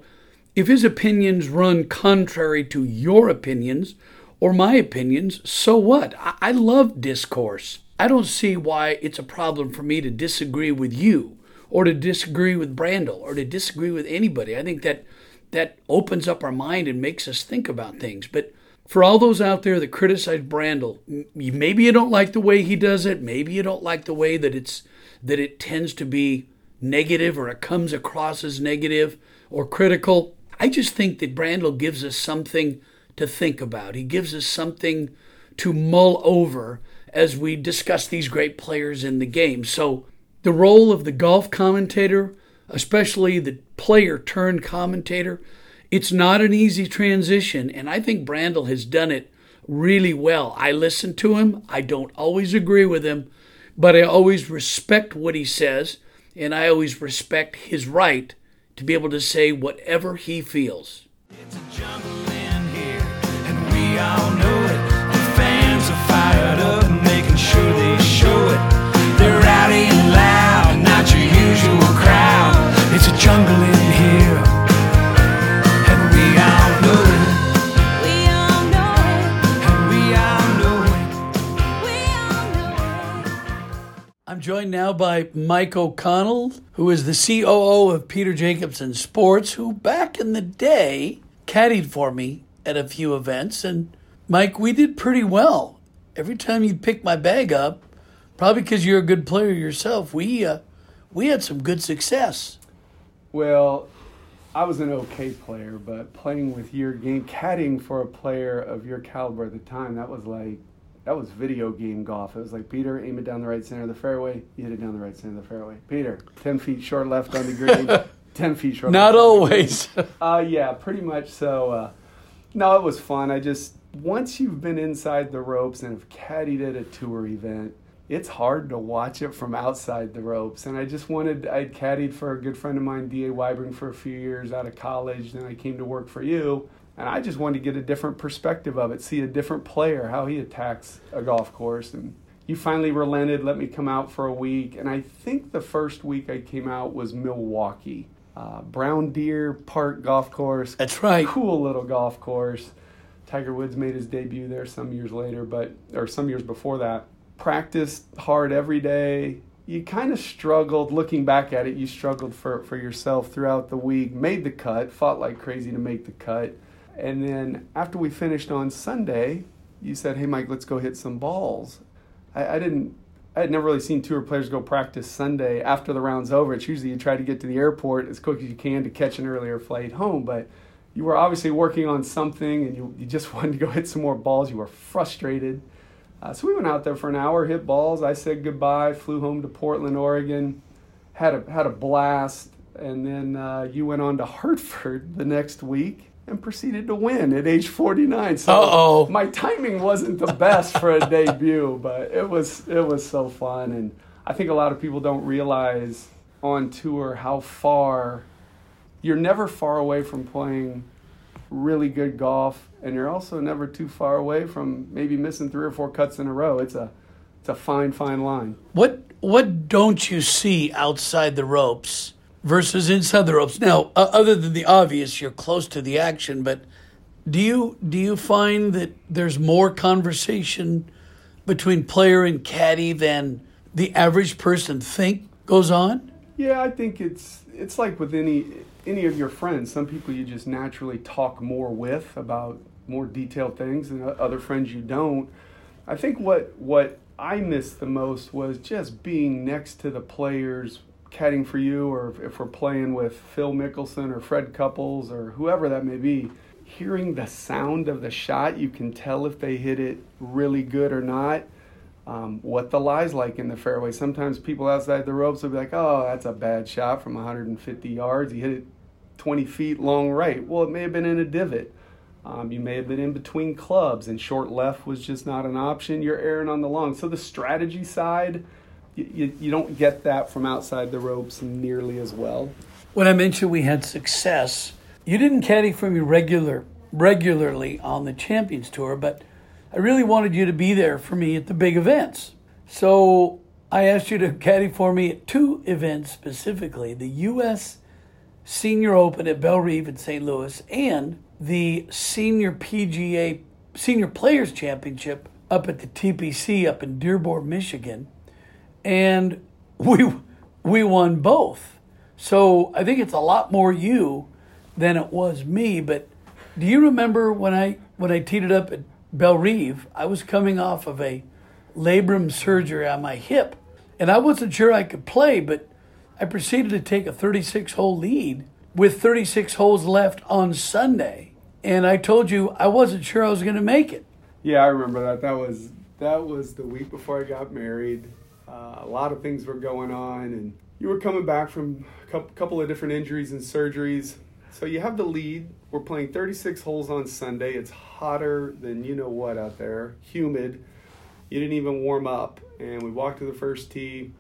if 0.54 0.68
his 0.68 0.84
opinions 0.84 1.48
run 1.48 1.88
contrary 1.88 2.62
to 2.66 2.84
your 2.84 3.28
opinions 3.28 3.96
or 4.38 4.52
my 4.52 4.74
opinions, 4.74 5.40
so 5.48 5.76
what? 5.76 6.14
I, 6.20 6.34
I 6.40 6.52
love 6.52 7.00
discourse. 7.00 7.80
I 7.98 8.06
don't 8.06 8.26
see 8.26 8.56
why 8.56 8.98
it's 9.02 9.18
a 9.18 9.24
problem 9.24 9.72
for 9.72 9.82
me 9.82 10.00
to 10.00 10.10
disagree 10.10 10.70
with 10.70 10.92
you 10.92 11.36
or 11.68 11.82
to 11.82 11.92
disagree 11.92 12.54
with 12.54 12.76
Brandel 12.76 13.20
or 13.20 13.34
to 13.34 13.44
disagree 13.44 13.90
with 13.90 14.06
anybody. 14.06 14.56
I 14.56 14.62
think 14.62 14.82
that 14.82 15.04
that 15.50 15.78
opens 15.88 16.28
up 16.28 16.44
our 16.44 16.52
mind 16.52 16.88
and 16.88 17.00
makes 17.00 17.26
us 17.26 17.42
think 17.42 17.68
about 17.68 17.98
things. 17.98 18.26
But 18.26 18.54
for 18.86 19.04
all 19.04 19.18
those 19.18 19.40
out 19.40 19.62
there 19.62 19.78
that 19.80 19.88
criticize 19.88 20.40
Brandel, 20.40 20.98
maybe 21.34 21.84
you 21.84 21.92
don't 21.92 22.10
like 22.10 22.32
the 22.32 22.40
way 22.40 22.62
he 22.62 22.76
does 22.76 23.06
it, 23.06 23.20
maybe 23.20 23.52
you 23.52 23.62
don't 23.62 23.82
like 23.82 24.04
the 24.04 24.14
way 24.14 24.36
that 24.36 24.54
it's 24.54 24.82
that 25.22 25.38
it 25.38 25.58
tends 25.58 25.92
to 25.94 26.04
be 26.04 26.46
negative 26.80 27.36
or 27.36 27.48
it 27.48 27.60
comes 27.60 27.92
across 27.92 28.44
as 28.44 28.60
negative 28.60 29.18
or 29.50 29.66
critical. 29.66 30.34
I 30.60 30.68
just 30.68 30.94
think 30.94 31.18
that 31.18 31.34
Brandel 31.34 31.76
gives 31.76 32.04
us 32.04 32.16
something 32.16 32.80
to 33.16 33.26
think 33.26 33.60
about. 33.60 33.94
He 33.94 34.04
gives 34.04 34.34
us 34.34 34.46
something 34.46 35.10
to 35.58 35.72
mull 35.72 36.20
over 36.24 36.80
as 37.12 37.36
we 37.36 37.56
discuss 37.56 38.06
these 38.06 38.28
great 38.28 38.56
players 38.56 39.04
in 39.04 39.18
the 39.18 39.26
game. 39.26 39.64
So, 39.64 40.06
the 40.42 40.52
role 40.52 40.92
of 40.92 41.04
the 41.04 41.12
golf 41.12 41.50
commentator, 41.50 42.34
especially 42.68 43.38
the 43.38 43.58
player 43.76 44.18
turned 44.18 44.62
commentator, 44.62 45.40
it's 45.90 46.12
not 46.12 46.40
an 46.40 46.52
easy 46.52 46.86
transition. 46.86 47.70
And 47.70 47.88
I 47.88 48.00
think 48.00 48.26
Brandel 48.26 48.68
has 48.68 48.84
done 48.84 49.10
it 49.10 49.32
really 49.66 50.14
well. 50.14 50.54
I 50.56 50.72
listen 50.72 51.14
to 51.16 51.36
him, 51.36 51.62
I 51.68 51.80
don't 51.80 52.12
always 52.16 52.54
agree 52.54 52.86
with 52.86 53.04
him, 53.04 53.30
but 53.76 53.94
I 53.94 54.02
always 54.02 54.50
respect 54.50 55.14
what 55.14 55.34
he 55.34 55.44
says, 55.44 55.98
and 56.34 56.54
I 56.54 56.68
always 56.68 57.00
respect 57.00 57.56
his 57.56 57.86
right 57.86 58.34
to 58.76 58.84
be 58.84 58.94
able 58.94 59.10
to 59.10 59.20
say 59.20 59.52
whatever 59.52 60.16
he 60.16 60.40
feels. 60.40 61.06
Joined 84.48 84.70
now 84.70 84.94
by 84.94 85.28
Mike 85.34 85.76
O'Connell, 85.76 86.54
who 86.72 86.88
is 86.88 87.04
the 87.04 87.12
COO 87.12 87.90
of 87.90 88.08
Peter 88.08 88.32
Jacobsen 88.32 88.94
Sports, 88.94 89.52
who 89.52 89.74
back 89.74 90.18
in 90.18 90.32
the 90.32 90.40
day 90.40 91.20
caddied 91.46 91.88
for 91.88 92.10
me 92.10 92.44
at 92.64 92.74
a 92.74 92.88
few 92.88 93.14
events. 93.14 93.62
And 93.62 93.94
Mike, 94.26 94.58
we 94.58 94.72
did 94.72 94.96
pretty 94.96 95.22
well. 95.22 95.78
Every 96.16 96.34
time 96.34 96.64
you'd 96.64 96.80
pick 96.80 97.04
my 97.04 97.14
bag 97.14 97.52
up, 97.52 97.82
probably 98.38 98.62
because 98.62 98.86
you're 98.86 99.00
a 99.00 99.02
good 99.02 99.26
player 99.26 99.50
yourself, 99.50 100.14
we 100.14 100.46
uh, 100.46 100.60
we 101.12 101.26
had 101.26 101.42
some 101.42 101.62
good 101.62 101.82
success. 101.82 102.56
Well, 103.32 103.90
I 104.54 104.64
was 104.64 104.80
an 104.80 104.90
okay 104.90 105.32
player, 105.32 105.72
but 105.72 106.14
playing 106.14 106.56
with 106.56 106.72
your 106.72 106.94
game, 106.94 107.26
caddying 107.26 107.82
for 107.82 108.00
a 108.00 108.06
player 108.06 108.58
of 108.58 108.86
your 108.86 109.00
caliber 109.00 109.44
at 109.44 109.52
the 109.52 109.58
time, 109.58 109.96
that 109.96 110.08
was 110.08 110.24
like, 110.24 110.58
that 111.08 111.16
was 111.16 111.30
video 111.30 111.70
game 111.72 112.04
golf. 112.04 112.36
It 112.36 112.40
was 112.40 112.52
like, 112.52 112.68
Peter, 112.68 113.02
aim 113.02 113.18
it 113.18 113.24
down 113.24 113.40
the 113.40 113.48
right 113.48 113.64
center 113.64 113.80
of 113.80 113.88
the 113.88 113.94
fairway. 113.94 114.42
You 114.56 114.64
hit 114.64 114.74
it 114.74 114.80
down 114.82 114.92
the 114.92 115.02
right 115.02 115.16
center 115.16 115.38
of 115.38 115.42
the 115.42 115.48
fairway. 115.48 115.76
Peter, 115.88 116.18
10 116.42 116.58
feet 116.58 116.82
short 116.82 117.06
left 117.06 117.34
on 117.34 117.46
the 117.46 117.54
green. 117.54 117.88
10 118.34 118.54
feet 118.54 118.76
short 118.76 118.92
Not 118.92 119.14
always. 119.16 119.88
Uh, 120.20 120.44
yeah, 120.46 120.72
pretty 120.72 121.00
much 121.00 121.30
so. 121.30 121.70
Uh, 121.70 121.90
no, 122.52 122.76
it 122.76 122.82
was 122.82 123.00
fun. 123.00 123.30
I 123.30 123.40
just, 123.40 123.76
once 123.94 124.38
you've 124.38 124.60
been 124.60 124.78
inside 124.78 125.32
the 125.32 125.40
ropes 125.40 125.82
and 125.82 125.92
have 125.92 126.10
caddied 126.10 126.68
at 126.68 126.76
a 126.76 126.84
tour 126.84 127.26
event, 127.26 127.74
it's 128.10 128.28
hard 128.28 128.68
to 128.68 128.76
watch 128.76 129.22
it 129.22 129.34
from 129.34 129.54
outside 129.54 130.12
the 130.12 130.20
ropes. 130.20 130.66
And 130.66 130.76
I 130.76 130.84
just 130.84 131.08
wanted, 131.08 131.46
I'd 131.46 131.72
caddied 131.72 132.12
for 132.12 132.32
a 132.32 132.40
good 132.40 132.58
friend 132.58 132.76
of 132.76 132.84
mine, 132.84 133.08
D.A. 133.08 133.30
Weibring, 133.30 133.74
for 133.74 133.88
a 133.88 133.94
few 133.94 134.12
years 134.12 134.52
out 134.52 134.66
of 134.66 134.76
college. 134.76 135.32
Then 135.32 135.46
I 135.46 135.54
came 135.54 135.78
to 135.78 135.86
work 135.86 136.06
for 136.06 136.20
you. 136.20 136.68
And 136.98 137.08
I 137.08 137.20
just 137.20 137.38
wanted 137.38 137.60
to 137.60 137.64
get 137.64 137.76
a 137.76 137.80
different 137.80 138.18
perspective 138.18 138.76
of 138.76 138.90
it, 138.90 139.00
see 139.00 139.20
a 139.20 139.26
different 139.28 139.64
player, 139.64 140.08
how 140.08 140.26
he 140.26 140.40
attacks 140.40 141.00
a 141.12 141.22
golf 141.22 141.52
course. 141.52 141.94
And 141.94 142.16
you 142.48 142.56
finally 142.56 142.90
relented, 142.90 143.44
let 143.44 143.56
me 143.56 143.68
come 143.68 143.88
out 143.88 144.10
for 144.10 144.26
a 144.26 144.32
week. 144.32 144.74
And 144.76 144.90
I 144.90 145.00
think 145.00 145.52
the 145.52 145.60
first 145.60 146.02
week 146.02 146.28
I 146.28 146.40
came 146.40 146.66
out 146.66 146.92
was 146.92 147.14
Milwaukee. 147.14 148.08
Uh, 148.36 148.62
Brown 148.62 149.12
Deer 149.12 149.52
Park 149.52 150.02
Golf 150.02 150.30
Course. 150.30 150.74
That's 150.74 151.02
right. 151.02 151.26
Cool 151.26 151.60
little 151.60 151.84
golf 151.84 152.18
course. 152.20 152.70
Tiger 153.26 153.52
Woods 153.52 153.76
made 153.76 153.94
his 153.94 154.06
debut 154.06 154.48
there 154.48 154.66
some 154.66 154.92
years 154.92 155.12
later, 155.12 155.44
but 155.44 155.72
or 155.92 156.06
some 156.06 156.28
years 156.28 156.42
before 156.42 156.78
that. 156.78 157.06
Practiced 157.36 158.06
hard 158.16 158.52
every 158.52 158.80
day. 158.80 159.40
You 159.66 159.82
kind 159.82 160.12
of 160.12 160.18
struggled 160.18 160.92
looking 160.92 161.24
back 161.24 161.52
at 161.52 161.66
it. 161.66 161.76
You 161.76 161.86
struggled 161.86 162.34
for, 162.34 162.62
for 162.64 162.76
yourself 162.76 163.30
throughout 163.30 163.68
the 163.68 163.76
week. 163.76 164.14
Made 164.14 164.44
the 164.44 164.50
cut, 164.50 164.90
fought 164.90 165.20
like 165.20 165.38
crazy 165.38 165.70
to 165.70 165.78
make 165.78 166.06
the 166.06 166.12
cut. 166.12 166.56
And 166.98 167.22
then 167.22 167.68
after 167.76 167.96
we 167.96 168.10
finished 168.10 168.50
on 168.50 168.70
Sunday, 168.70 169.44
you 169.80 169.94
said, 169.94 170.16
"Hey, 170.16 170.26
Mike, 170.26 170.48
let's 170.48 170.64
go 170.64 170.78
hit 170.78 170.96
some 170.96 171.18
balls." 171.18 171.78
I, 172.34 172.56
I 172.56 172.58
didn't. 172.58 172.96
I 173.36 173.42
had 173.42 173.52
never 173.52 173.66
really 173.66 173.80
seen 173.80 174.02
tour 174.02 174.20
players 174.20 174.48
go 174.48 174.60
practice 174.60 175.08
Sunday 175.08 175.62
after 175.62 175.92
the 175.92 176.00
round's 176.00 176.32
over. 176.32 176.52
It's 176.54 176.66
usually 176.66 176.90
you 176.90 176.96
try 176.96 177.16
to 177.16 177.22
get 177.22 177.40
to 177.40 177.46
the 177.46 177.56
airport 177.56 178.08
as 178.08 178.18
quick 178.18 178.38
as 178.38 178.48
you 178.48 178.56
can 178.56 178.82
to 178.82 178.90
catch 178.90 179.20
an 179.20 179.28
earlier 179.28 179.60
flight 179.60 179.92
home, 179.92 180.24
but 180.24 180.48
you 180.92 181.04
were 181.04 181.16
obviously 181.16 181.52
working 181.52 181.86
on 181.86 182.02
something 182.02 182.66
and 182.66 182.76
you, 182.76 182.92
you 182.98 183.06
just 183.06 183.32
wanted 183.34 183.52
to 183.52 183.58
go 183.58 183.70
hit 183.70 183.86
some 183.86 184.02
more 184.02 184.16
balls. 184.16 184.50
You 184.50 184.56
were 184.56 184.66
frustrated. 184.66 185.62
Uh, 186.20 186.32
so 186.32 186.48
we 186.48 186.54
went 186.54 186.66
out 186.66 186.82
there 186.82 186.96
for 186.96 187.08
an 187.08 187.14
hour, 187.14 187.46
hit 187.46 187.64
balls. 187.64 188.02
I 188.02 188.12
said 188.12 188.42
goodbye, 188.42 188.92
flew 188.92 189.20
home 189.20 189.40
to 189.42 189.48
Portland, 189.48 189.96
Oregon, 189.96 190.60
had 191.12 191.34
a, 191.34 191.48
had 191.48 191.66
a 191.66 191.70
blast. 191.70 192.52
And 192.74 193.06
then 193.06 193.36
uh, 193.36 193.68
you 193.72 193.86
went 193.86 194.02
on 194.02 194.18
to 194.18 194.24
Hartford 194.26 195.16
the 195.16 195.24
next 195.24 195.62
week 195.62 196.10
and 196.28 196.40
proceeded 196.40 196.86
to 196.86 196.94
win 196.94 197.32
at 197.32 197.46
age 197.46 197.68
49. 197.68 198.38
So 198.38 198.52
Uh-oh. 198.52 199.06
my 199.08 199.26
timing 199.26 199.80
wasn't 199.80 200.18
the 200.18 200.32
best 200.32 200.78
for 200.78 200.90
a 200.92 201.00
debut, 201.10 201.78
but 201.82 202.10
it 202.12 202.28
was 202.28 202.66
it 202.68 202.86
was 202.86 203.08
so 203.08 203.28
fun. 203.28 203.72
And 203.72 203.94
I 204.26 204.32
think 204.32 204.50
a 204.50 204.54
lot 204.54 204.72
of 204.72 204.80
people 204.80 205.00
don't 205.00 205.24
realize 205.24 206.08
on 206.42 206.70
tour 206.70 207.16
how 207.16 207.40
far 207.40 208.24
you're 209.02 209.16
never 209.16 209.48
far 209.48 209.78
away 209.78 210.02
from 210.02 210.24
playing 210.24 210.84
really 211.50 211.88
good 211.88 212.16
golf, 212.18 212.68
and 212.82 212.94
you're 212.94 213.08
also 213.08 213.40
never 213.40 213.66
too 213.66 213.88
far 213.88 214.16
away 214.16 214.46
from 214.46 214.88
maybe 214.92 215.16
missing 215.16 215.50
three 215.50 215.64
or 215.64 215.70
four 215.70 215.90
cuts 215.90 216.18
in 216.18 216.26
a 216.26 216.32
row. 216.32 216.58
It's 216.58 216.74
a 216.74 216.90
it's 217.40 217.48
a 217.48 217.54
fine 217.54 217.92
fine 217.92 218.22
line. 218.22 218.56
What 218.72 219.02
what 219.20 219.68
don't 219.68 220.10
you 220.10 220.20
see 220.20 220.72
outside 220.72 221.36
the 221.36 221.44
ropes 221.44 222.14
versus 222.48 222.90
inside 222.90 223.26
the 223.26 223.34
ropes? 223.34 223.60
Now, 223.60 223.92
uh, 223.94 224.08
other 224.12 224.34
than 224.34 224.52
the 224.52 224.64
obvious, 224.64 225.20
you're 225.20 225.30
close 225.30 225.68
to 225.68 225.82
the 225.82 225.98
action, 225.98 226.42
but 226.42 226.62
do 227.28 227.38
you 227.38 227.76
do 227.86 227.98
you 227.98 228.16
find 228.16 228.72
that 228.72 228.92
there's 229.08 229.38
more 229.38 229.70
conversation 229.70 230.90
between 231.46 231.84
player 231.84 232.24
and 232.24 232.42
caddy 232.42 232.92
than 232.92 233.40
the 233.74 233.94
average 233.94 234.38
person 234.38 234.80
think 234.80 235.28
goes 235.46 235.70
on? 235.70 236.10
Yeah, 236.36 236.60
I 236.60 236.70
think 236.70 237.00
it's 237.00 237.44
it's 237.52 237.78
like 237.78 238.00
with 238.00 238.14
any 238.14 238.46
any 238.86 239.04
of 239.04 239.18
your 239.18 239.28
friends. 239.28 239.70
Some 239.70 239.86
people 239.86 240.14
you 240.14 240.24
just 240.24 240.46
naturally 240.46 240.98
talk 240.98 241.42
more 241.42 241.70
with 241.70 242.16
about 242.16 242.60
more 242.86 243.04
detailed 243.04 243.58
things, 243.58 243.90
and 243.90 244.02
other 244.02 244.38
friends 244.38 244.72
you 244.72 244.80
don't. 244.80 245.28
I 245.86 245.96
think 245.96 246.18
what 246.18 246.54
what 246.58 246.98
I 247.18 247.36
missed 247.36 247.80
the 247.80 247.86
most 247.86 248.32
was 248.32 248.58
just 248.58 249.02
being 249.02 249.44
next 249.44 249.80
to 249.80 249.90
the 249.90 250.00
players, 250.00 250.80
caddying 251.10 251.46
for 251.46 251.58
you, 251.58 251.88
or 251.88 252.14
if, 252.22 252.38
we're 252.38 252.46
playing 252.46 252.94
with 252.94 253.18
Phil 253.18 253.52
Mickelson 253.52 254.14
or 254.14 254.20
Fred 254.20 254.52
Couples 254.52 255.10
or 255.10 255.32
whoever 255.32 255.68
that 255.68 255.84
may 255.84 255.96
be. 255.96 256.30
Hearing 256.64 257.14
the 257.14 257.26
sound 257.26 257.88
of 257.88 258.02
the 258.02 258.10
shot, 258.10 258.58
you 258.58 258.68
can 258.68 258.92
tell 258.92 259.24
if 259.24 259.40
they 259.40 259.56
hit 259.56 259.80
it 259.80 259.98
really 260.20 260.62
good 260.62 260.92
or 260.92 261.00
not 261.00 261.44
um, 262.08 262.40
what 262.40 262.70
the 262.70 262.80
lie's 262.80 263.12
like 263.12 263.38
in 263.38 263.48
the 263.48 263.56
fairway. 263.56 263.92
Sometimes 263.92 264.38
people 264.38 264.66
outside 264.66 265.04
the 265.04 265.12
ropes 265.12 265.42
will 265.42 265.50
be 265.50 265.58
like, 265.58 265.74
"Oh, 265.74 266.04
that's 266.06 266.24
a 266.24 266.32
bad 266.32 266.66
shot 266.66 267.02
from 267.02 267.14
150 267.14 267.88
yards. 267.88 268.32
He 268.32 268.40
hit 268.40 268.50
it 268.50 268.66
20 269.18 269.44
feet 269.44 269.78
long 269.78 270.10
right." 270.10 270.42
Well, 270.46 270.62
it 270.62 270.70
may 270.70 270.82
have 270.82 270.92
been 270.92 271.04
in 271.04 271.18
a 271.18 271.24
divot. 271.24 271.74
Um, 272.24 272.50
you 272.50 272.60
may 272.60 272.76
have 272.76 272.88
been 272.88 272.98
in 272.98 273.12
between 273.12 273.54
clubs, 273.54 274.08
and 274.08 274.18
short 274.18 274.50
left 274.50 274.86
was 274.86 275.06
just 275.06 275.26
not 275.26 275.44
an 275.44 275.56
option. 275.56 276.02
You're 276.02 276.18
erring 276.18 276.48
on 276.48 276.62
the 276.62 276.68
long. 276.68 276.94
So 276.94 277.08
the 277.08 277.16
strategy 277.16 277.84
side, 277.84 278.44
you, 279.04 279.32
you, 279.38 279.50
don't 279.50 279.78
get 279.78 280.04
that 280.04 280.30
from 280.30 280.46
outside 280.46 280.90
the 280.90 280.98
ropes 280.98 281.42
nearly 281.42 281.98
as 281.98 282.12
well. 282.12 282.50
When 282.94 283.06
I 283.06 283.12
mentioned 283.12 283.50
we 283.50 283.62
had 283.62 283.84
success, 283.84 284.72
you 285.04 285.18
didn't 285.18 285.42
caddy 285.42 285.72
for 285.72 285.90
me 285.90 286.00
regular 286.00 286.64
regularly 286.92 287.78
on 287.80 288.04
the 288.04 288.12
Champions 288.12 288.70
Tour, 288.70 288.96
but 288.96 289.22
I 289.72 289.76
really 289.76 290.02
wanted 290.02 290.34
you 290.34 290.46
to 290.46 290.52
be 290.52 290.72
there 290.72 290.98
for 290.98 291.16
me 291.16 291.36
at 291.36 291.46
the 291.46 291.54
big 291.54 291.76
events. 291.76 292.32
So 292.66 293.40
I 293.70 293.84
asked 293.84 294.10
you 294.10 294.16
to 294.18 294.32
caddy 294.32 294.68
for 294.68 294.94
me 294.94 295.10
at 295.10 295.26
two 295.26 295.62
events 295.66 296.12
specifically 296.12 296.94
the 296.94 297.08
U.S. 297.08 297.78
Senior 298.44 298.94
Open 298.94 299.26
at 299.26 299.40
Bellerive 299.40 299.88
in 299.88 299.96
St. 299.96 300.24
Louis 300.24 300.62
and 300.70 301.22
the 301.38 301.86
Senior 301.90 302.52
PGA 302.52 303.42
Senior 303.74 304.08
Players 304.08 304.50
Championship 304.50 305.28
up 305.50 305.68
at 305.68 305.78
the 305.78 305.86
TPC 305.86 306.66
up 306.66 306.82
in 306.82 306.98
Dearborn, 306.98 307.48
Michigan. 307.48 308.08
And 308.84 309.44
we 309.78 310.12
we 310.62 310.82
won 310.84 311.16
both. 311.16 311.78
So 312.16 312.72
I 312.74 312.84
think 312.84 312.98
it's 312.98 313.12
a 313.12 313.20
lot 313.20 313.52
more 313.52 313.72
you 313.72 314.28
than 314.76 314.96
it 314.96 315.12
was 315.12 315.44
me. 315.44 315.80
But 315.80 316.08
do 316.58 316.66
you 316.66 316.80
remember 316.80 317.32
when 317.32 317.54
I 317.54 317.78
when 317.96 318.10
I 318.10 318.20
teed 318.20 318.44
it 318.44 318.52
up 318.52 318.72
at 318.72 318.80
Bellerive? 319.12 319.86
I 319.94 320.06
was 320.06 320.22
coming 320.22 320.58
off 320.58 320.86
of 320.86 321.00
a 321.00 321.22
labrum 321.76 322.30
surgery 322.30 322.86
on 322.86 323.02
my 323.02 323.16
hip, 323.16 323.56
and 323.98 324.10
I 324.10 324.18
wasn't 324.18 324.52
sure 324.52 324.72
I 324.72 324.82
could 324.82 325.06
play. 325.06 325.40
But 325.40 325.68
I 326.20 326.24
proceeded 326.24 326.70
to 326.70 326.80
take 326.80 327.06
a 327.06 327.12
36 327.12 327.72
hole 327.72 327.96
lead 327.96 328.44
with 328.74 329.00
36 329.00 329.54
holes 329.54 329.84
left 329.84 330.20
on 330.26 330.54
Sunday, 330.54 331.32
and 331.62 331.86
I 331.86 331.96
told 331.96 332.30
you 332.30 332.50
I 332.50 332.66
wasn't 332.66 333.04
sure 333.04 333.24
I 333.24 333.30
was 333.30 333.42
going 333.42 333.56
to 333.56 333.62
make 333.62 333.92
it. 333.92 334.04
Yeah, 334.42 334.62
I 334.62 334.66
remember 334.66 335.00
that. 335.02 335.20
That 335.20 335.32
was 335.32 335.70
that 335.98 336.26
was 336.26 336.54
the 336.54 336.62
week 336.62 336.90
before 336.90 337.20
I 337.20 337.24
got 337.24 337.52
married. 337.52 338.04
Uh, 338.48 338.80
a 338.82 338.86
lot 338.86 339.12
of 339.12 339.22
things 339.22 339.44
were 339.44 339.54
going 339.54 339.90
on, 339.92 340.24
and 340.24 340.58
you 340.78 340.88
were 340.88 340.98
coming 340.98 341.26
back 341.26 341.50
from 341.50 341.84
a 342.12 342.20
couple, 342.20 342.60
of 342.60 342.68
different 342.68 342.94
injuries 342.94 343.32
and 343.32 343.40
surgeries. 343.40 344.14
So 344.52 344.64
you 344.64 344.80
have 344.80 344.96
the 344.96 345.04
lead. 345.04 345.48
We're 345.70 345.80
playing 345.80 346.12
36 346.12 346.62
holes 346.62 346.88
on 346.88 347.06
Sunday. 347.06 347.52
It's 347.52 347.70
hotter 347.70 348.54
than 348.60 348.84
you 348.84 348.94
know 348.94 349.08
what 349.08 349.36
out 349.36 349.58
there, 349.58 349.96
humid. 350.00 350.64
You 351.30 351.40
didn't 351.40 351.56
even 351.56 351.82
warm 351.82 352.06
up, 352.06 352.40
and 352.58 352.82
we 352.82 352.90
walked 352.90 353.18
to 353.18 353.26
the 353.26 353.34
first 353.34 353.70
tee. 353.70 354.12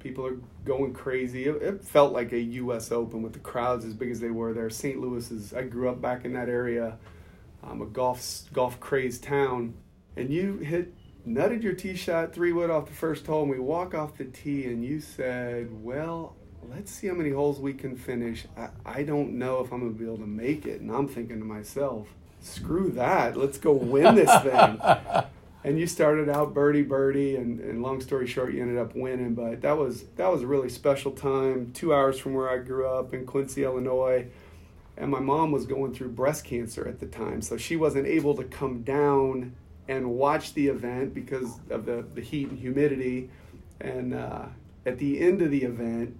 People 0.00 0.26
are 0.26 0.38
going 0.64 0.92
crazy. 0.92 1.44
It, 1.44 1.62
it 1.62 1.84
felt 1.84 2.12
like 2.12 2.32
a 2.32 2.40
U.S. 2.40 2.90
Open 2.90 3.22
with 3.22 3.34
the 3.34 3.38
crowds 3.38 3.84
as 3.84 3.94
big 3.94 4.10
as 4.10 4.18
they 4.18 4.30
were 4.30 4.52
there. 4.52 4.70
St. 4.70 4.98
Louis 4.98 5.30
is. 5.30 5.54
I 5.54 5.62
grew 5.62 5.88
up 5.88 6.00
back 6.00 6.24
in 6.24 6.32
that 6.32 6.48
area. 6.48 6.98
Um, 7.62 7.82
a 7.82 7.86
golf 7.86 8.42
golf 8.52 8.80
crazed 8.80 9.22
town, 9.22 9.74
and 10.16 10.30
you 10.30 10.56
hit 10.56 10.92
nutted 11.26 11.62
your 11.62 11.72
tee 11.72 11.94
shot 11.94 12.32
three 12.32 12.52
wood 12.52 12.70
off 12.70 12.86
the 12.86 12.92
first 12.92 13.26
hole, 13.26 13.42
and 13.42 13.50
we 13.50 13.58
walk 13.58 13.94
off 13.94 14.16
the 14.16 14.24
tee, 14.24 14.66
and 14.66 14.84
you 14.84 15.00
said, 15.00 15.68
"Well, 15.82 16.36
let's 16.68 16.90
see 16.90 17.08
how 17.08 17.14
many 17.14 17.30
holes 17.30 17.60
we 17.60 17.74
can 17.74 17.96
finish. 17.96 18.46
I, 18.56 18.68
I 18.84 19.02
don't 19.02 19.38
know 19.38 19.60
if 19.60 19.72
I'm 19.72 19.80
gonna 19.80 19.92
be 19.92 20.04
able 20.04 20.18
to 20.18 20.26
make 20.26 20.66
it." 20.66 20.80
And 20.80 20.90
I'm 20.90 21.08
thinking 21.08 21.38
to 21.38 21.44
myself, 21.44 22.08
"Screw 22.40 22.90
that. 22.92 23.36
Let's 23.36 23.58
go 23.58 23.72
win 23.72 24.14
this 24.14 24.30
thing." 24.42 24.80
and 25.64 25.78
you 25.78 25.86
started 25.86 26.28
out 26.28 26.54
birdie 26.54 26.82
birdie, 26.82 27.36
and, 27.36 27.60
and 27.60 27.82
long 27.82 28.00
story 28.00 28.26
short, 28.26 28.54
you 28.54 28.62
ended 28.62 28.78
up 28.78 28.94
winning. 28.94 29.34
But 29.34 29.62
that 29.62 29.76
was 29.76 30.04
that 30.16 30.30
was 30.30 30.42
a 30.42 30.46
really 30.46 30.68
special 30.68 31.12
time. 31.12 31.72
Two 31.72 31.94
hours 31.94 32.18
from 32.18 32.34
where 32.34 32.50
I 32.50 32.58
grew 32.58 32.86
up 32.86 33.14
in 33.14 33.26
Quincy, 33.26 33.64
Illinois 33.64 34.26
and 34.96 35.10
my 35.10 35.20
mom 35.20 35.50
was 35.50 35.66
going 35.66 35.94
through 35.94 36.10
breast 36.10 36.44
cancer 36.44 36.86
at 36.86 37.00
the 37.00 37.06
time 37.06 37.40
so 37.40 37.56
she 37.56 37.74
wasn't 37.74 38.06
able 38.06 38.34
to 38.36 38.44
come 38.44 38.82
down 38.82 39.54
and 39.90 40.08
watch 40.08 40.54
the 40.54 40.68
event 40.68 41.12
because 41.12 41.58
of 41.68 41.84
the, 41.84 42.04
the 42.14 42.20
heat 42.20 42.48
and 42.48 42.56
humidity. 42.56 43.28
And 43.80 44.14
uh, 44.14 44.46
at 44.86 44.98
the 44.98 45.20
end 45.20 45.42
of 45.42 45.50
the 45.50 45.64
event 45.64 46.16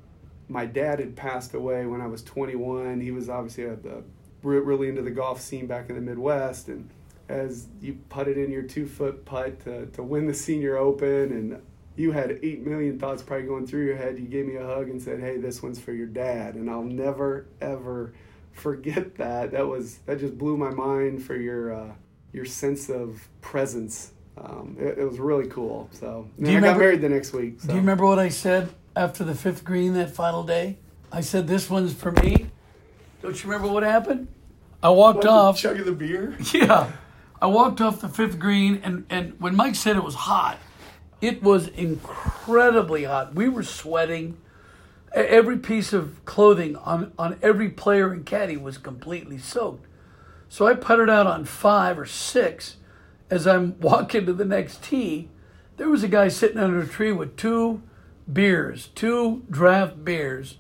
my 0.49 0.67
dad 0.67 0.99
had 0.99 1.15
passed 1.15 1.55
away 1.55 1.87
when 1.87 2.01
i 2.01 2.07
was 2.09 2.25
21 2.25 3.01
he 3.01 3.13
was 3.13 3.29
obviously 3.29 3.63
a, 3.63 3.75
a, 3.75 4.03
really 4.43 4.89
into 4.89 5.01
the 5.01 5.11
golf 5.11 5.41
scene 5.41 5.67
back 5.67 5.89
in 5.89 5.95
the 5.95 6.01
midwest. 6.01 6.69
And 6.69 6.91
as 7.29 7.69
you 7.81 7.99
putted 8.09 8.37
in 8.37 8.51
your 8.51 8.63
two 8.63 8.87
foot 8.87 9.25
putt 9.25 9.61
to, 9.65 9.87
to 9.87 10.03
win 10.03 10.27
the 10.27 10.35
senior 10.35 10.77
open 10.77 11.31
and 11.31 11.63
you 11.95 12.11
had 12.13 12.41
8 12.43 12.67
million 12.67 12.99
thoughts 12.99 13.23
probably 13.23 13.47
going 13.47 13.67
through 13.67 13.85
your 13.85 13.97
head 13.97 14.19
you 14.19 14.27
gave 14.27 14.47
me 14.47 14.57
a 14.57 14.67
hug 14.67 14.89
and 14.89 15.01
said 15.01 15.21
hey 15.21 15.37
this 15.37 15.63
one's 15.63 15.79
for 15.79 15.93
your 15.93 16.09
dad. 16.09 16.57
And 16.57 16.69
i'll 16.69 16.83
never 16.83 17.47
ever 17.61 18.13
forget 18.53 19.17
that. 19.17 19.53
That 19.53 19.69
was 19.69 19.99
that 20.07 20.19
just 20.19 20.37
blew 20.37 20.57
my 20.57 20.71
mind 20.71 21.23
for 21.23 21.37
your 21.37 21.73
uh, 21.73 21.93
your 22.33 22.45
sense 22.45 22.89
of 22.89 23.29
presence. 23.41 24.13
Um, 24.39 24.77
it, 24.79 24.99
it 24.99 25.05
was 25.05 25.19
really 25.19 25.49
cool. 25.49 25.89
So 25.93 26.29
and 26.37 26.47
Do 26.47 26.53
you 26.53 26.59
I 26.59 26.61
got 26.61 26.67
remember- 26.67 26.85
married 26.85 27.01
the 27.03 27.09
next 27.09 27.33
week. 27.33 27.61
So. 27.61 27.69
Do 27.69 27.75
you 27.75 27.81
remember 27.81 28.07
what 28.07 28.19
I 28.19 28.29
said 28.29 28.71
after 28.97 29.25
the 29.25 29.35
fifth 29.35 29.65
green 29.65 29.93
that 29.95 30.11
final 30.11 30.43
day? 30.43 30.79
I 31.13 31.21
said, 31.21 31.47
This 31.49 31.69
one's 31.69 31.93
for 31.93 32.13
me. 32.13 32.47
Don't 33.23 33.43
you 33.43 33.51
remember 33.51 33.73
what 33.73 33.83
happened? 33.83 34.29
I 34.83 34.89
walked 34.91 35.27
off. 35.27 35.59
chug 35.59 35.79
of 35.81 35.87
the 35.87 35.93
beer? 35.93 36.37
Yeah. 36.55 36.91
I 37.43 37.47
walked 37.47 37.81
off 37.81 38.03
the 38.03 38.09
fifth 38.09 38.39
green, 38.39 38.81
and, 38.85 39.07
and 39.09 39.41
when 39.41 39.57
Mike 39.57 39.75
said 39.75 39.97
it 39.97 40.05
was 40.05 40.15
hot, 40.15 40.59
it 41.23 41.43
was 41.43 41.69
incredibly 41.69 43.05
hot. 43.05 43.35
We 43.35 43.49
were 43.49 43.63
sweating. 43.63 44.37
Every 45.15 45.59
piece 45.59 45.93
of 45.95 46.23
clothing 46.27 46.77
on, 46.77 47.13
on 47.19 47.39
every 47.43 47.71
player 47.71 48.13
and 48.13 48.25
caddy 48.27 48.57
was 48.59 48.77
completely 48.79 49.39
soaked. 49.39 49.87
So 50.51 50.67
I 50.67 50.75
putted 50.75 51.09
out 51.09 51.29
on 51.29 51.45
five 51.45 51.97
or 51.97 52.05
six. 52.05 52.77
As 53.31 53.47
I'm 53.47 53.79
walking 53.81 54.27
to 54.27 54.33
the 54.33 54.45
next 54.45 54.83
tee, 54.83 55.31
there 55.77 55.89
was 55.89 56.03
a 56.03 56.09
guy 56.09 56.27
sitting 56.27 56.59
under 56.59 56.81
a 56.81 56.87
tree 56.89 57.13
with 57.13 57.37
two 57.37 57.83
beers, 58.31 58.89
two 58.97 59.45
draft 59.49 60.05
beers. 60.05 60.59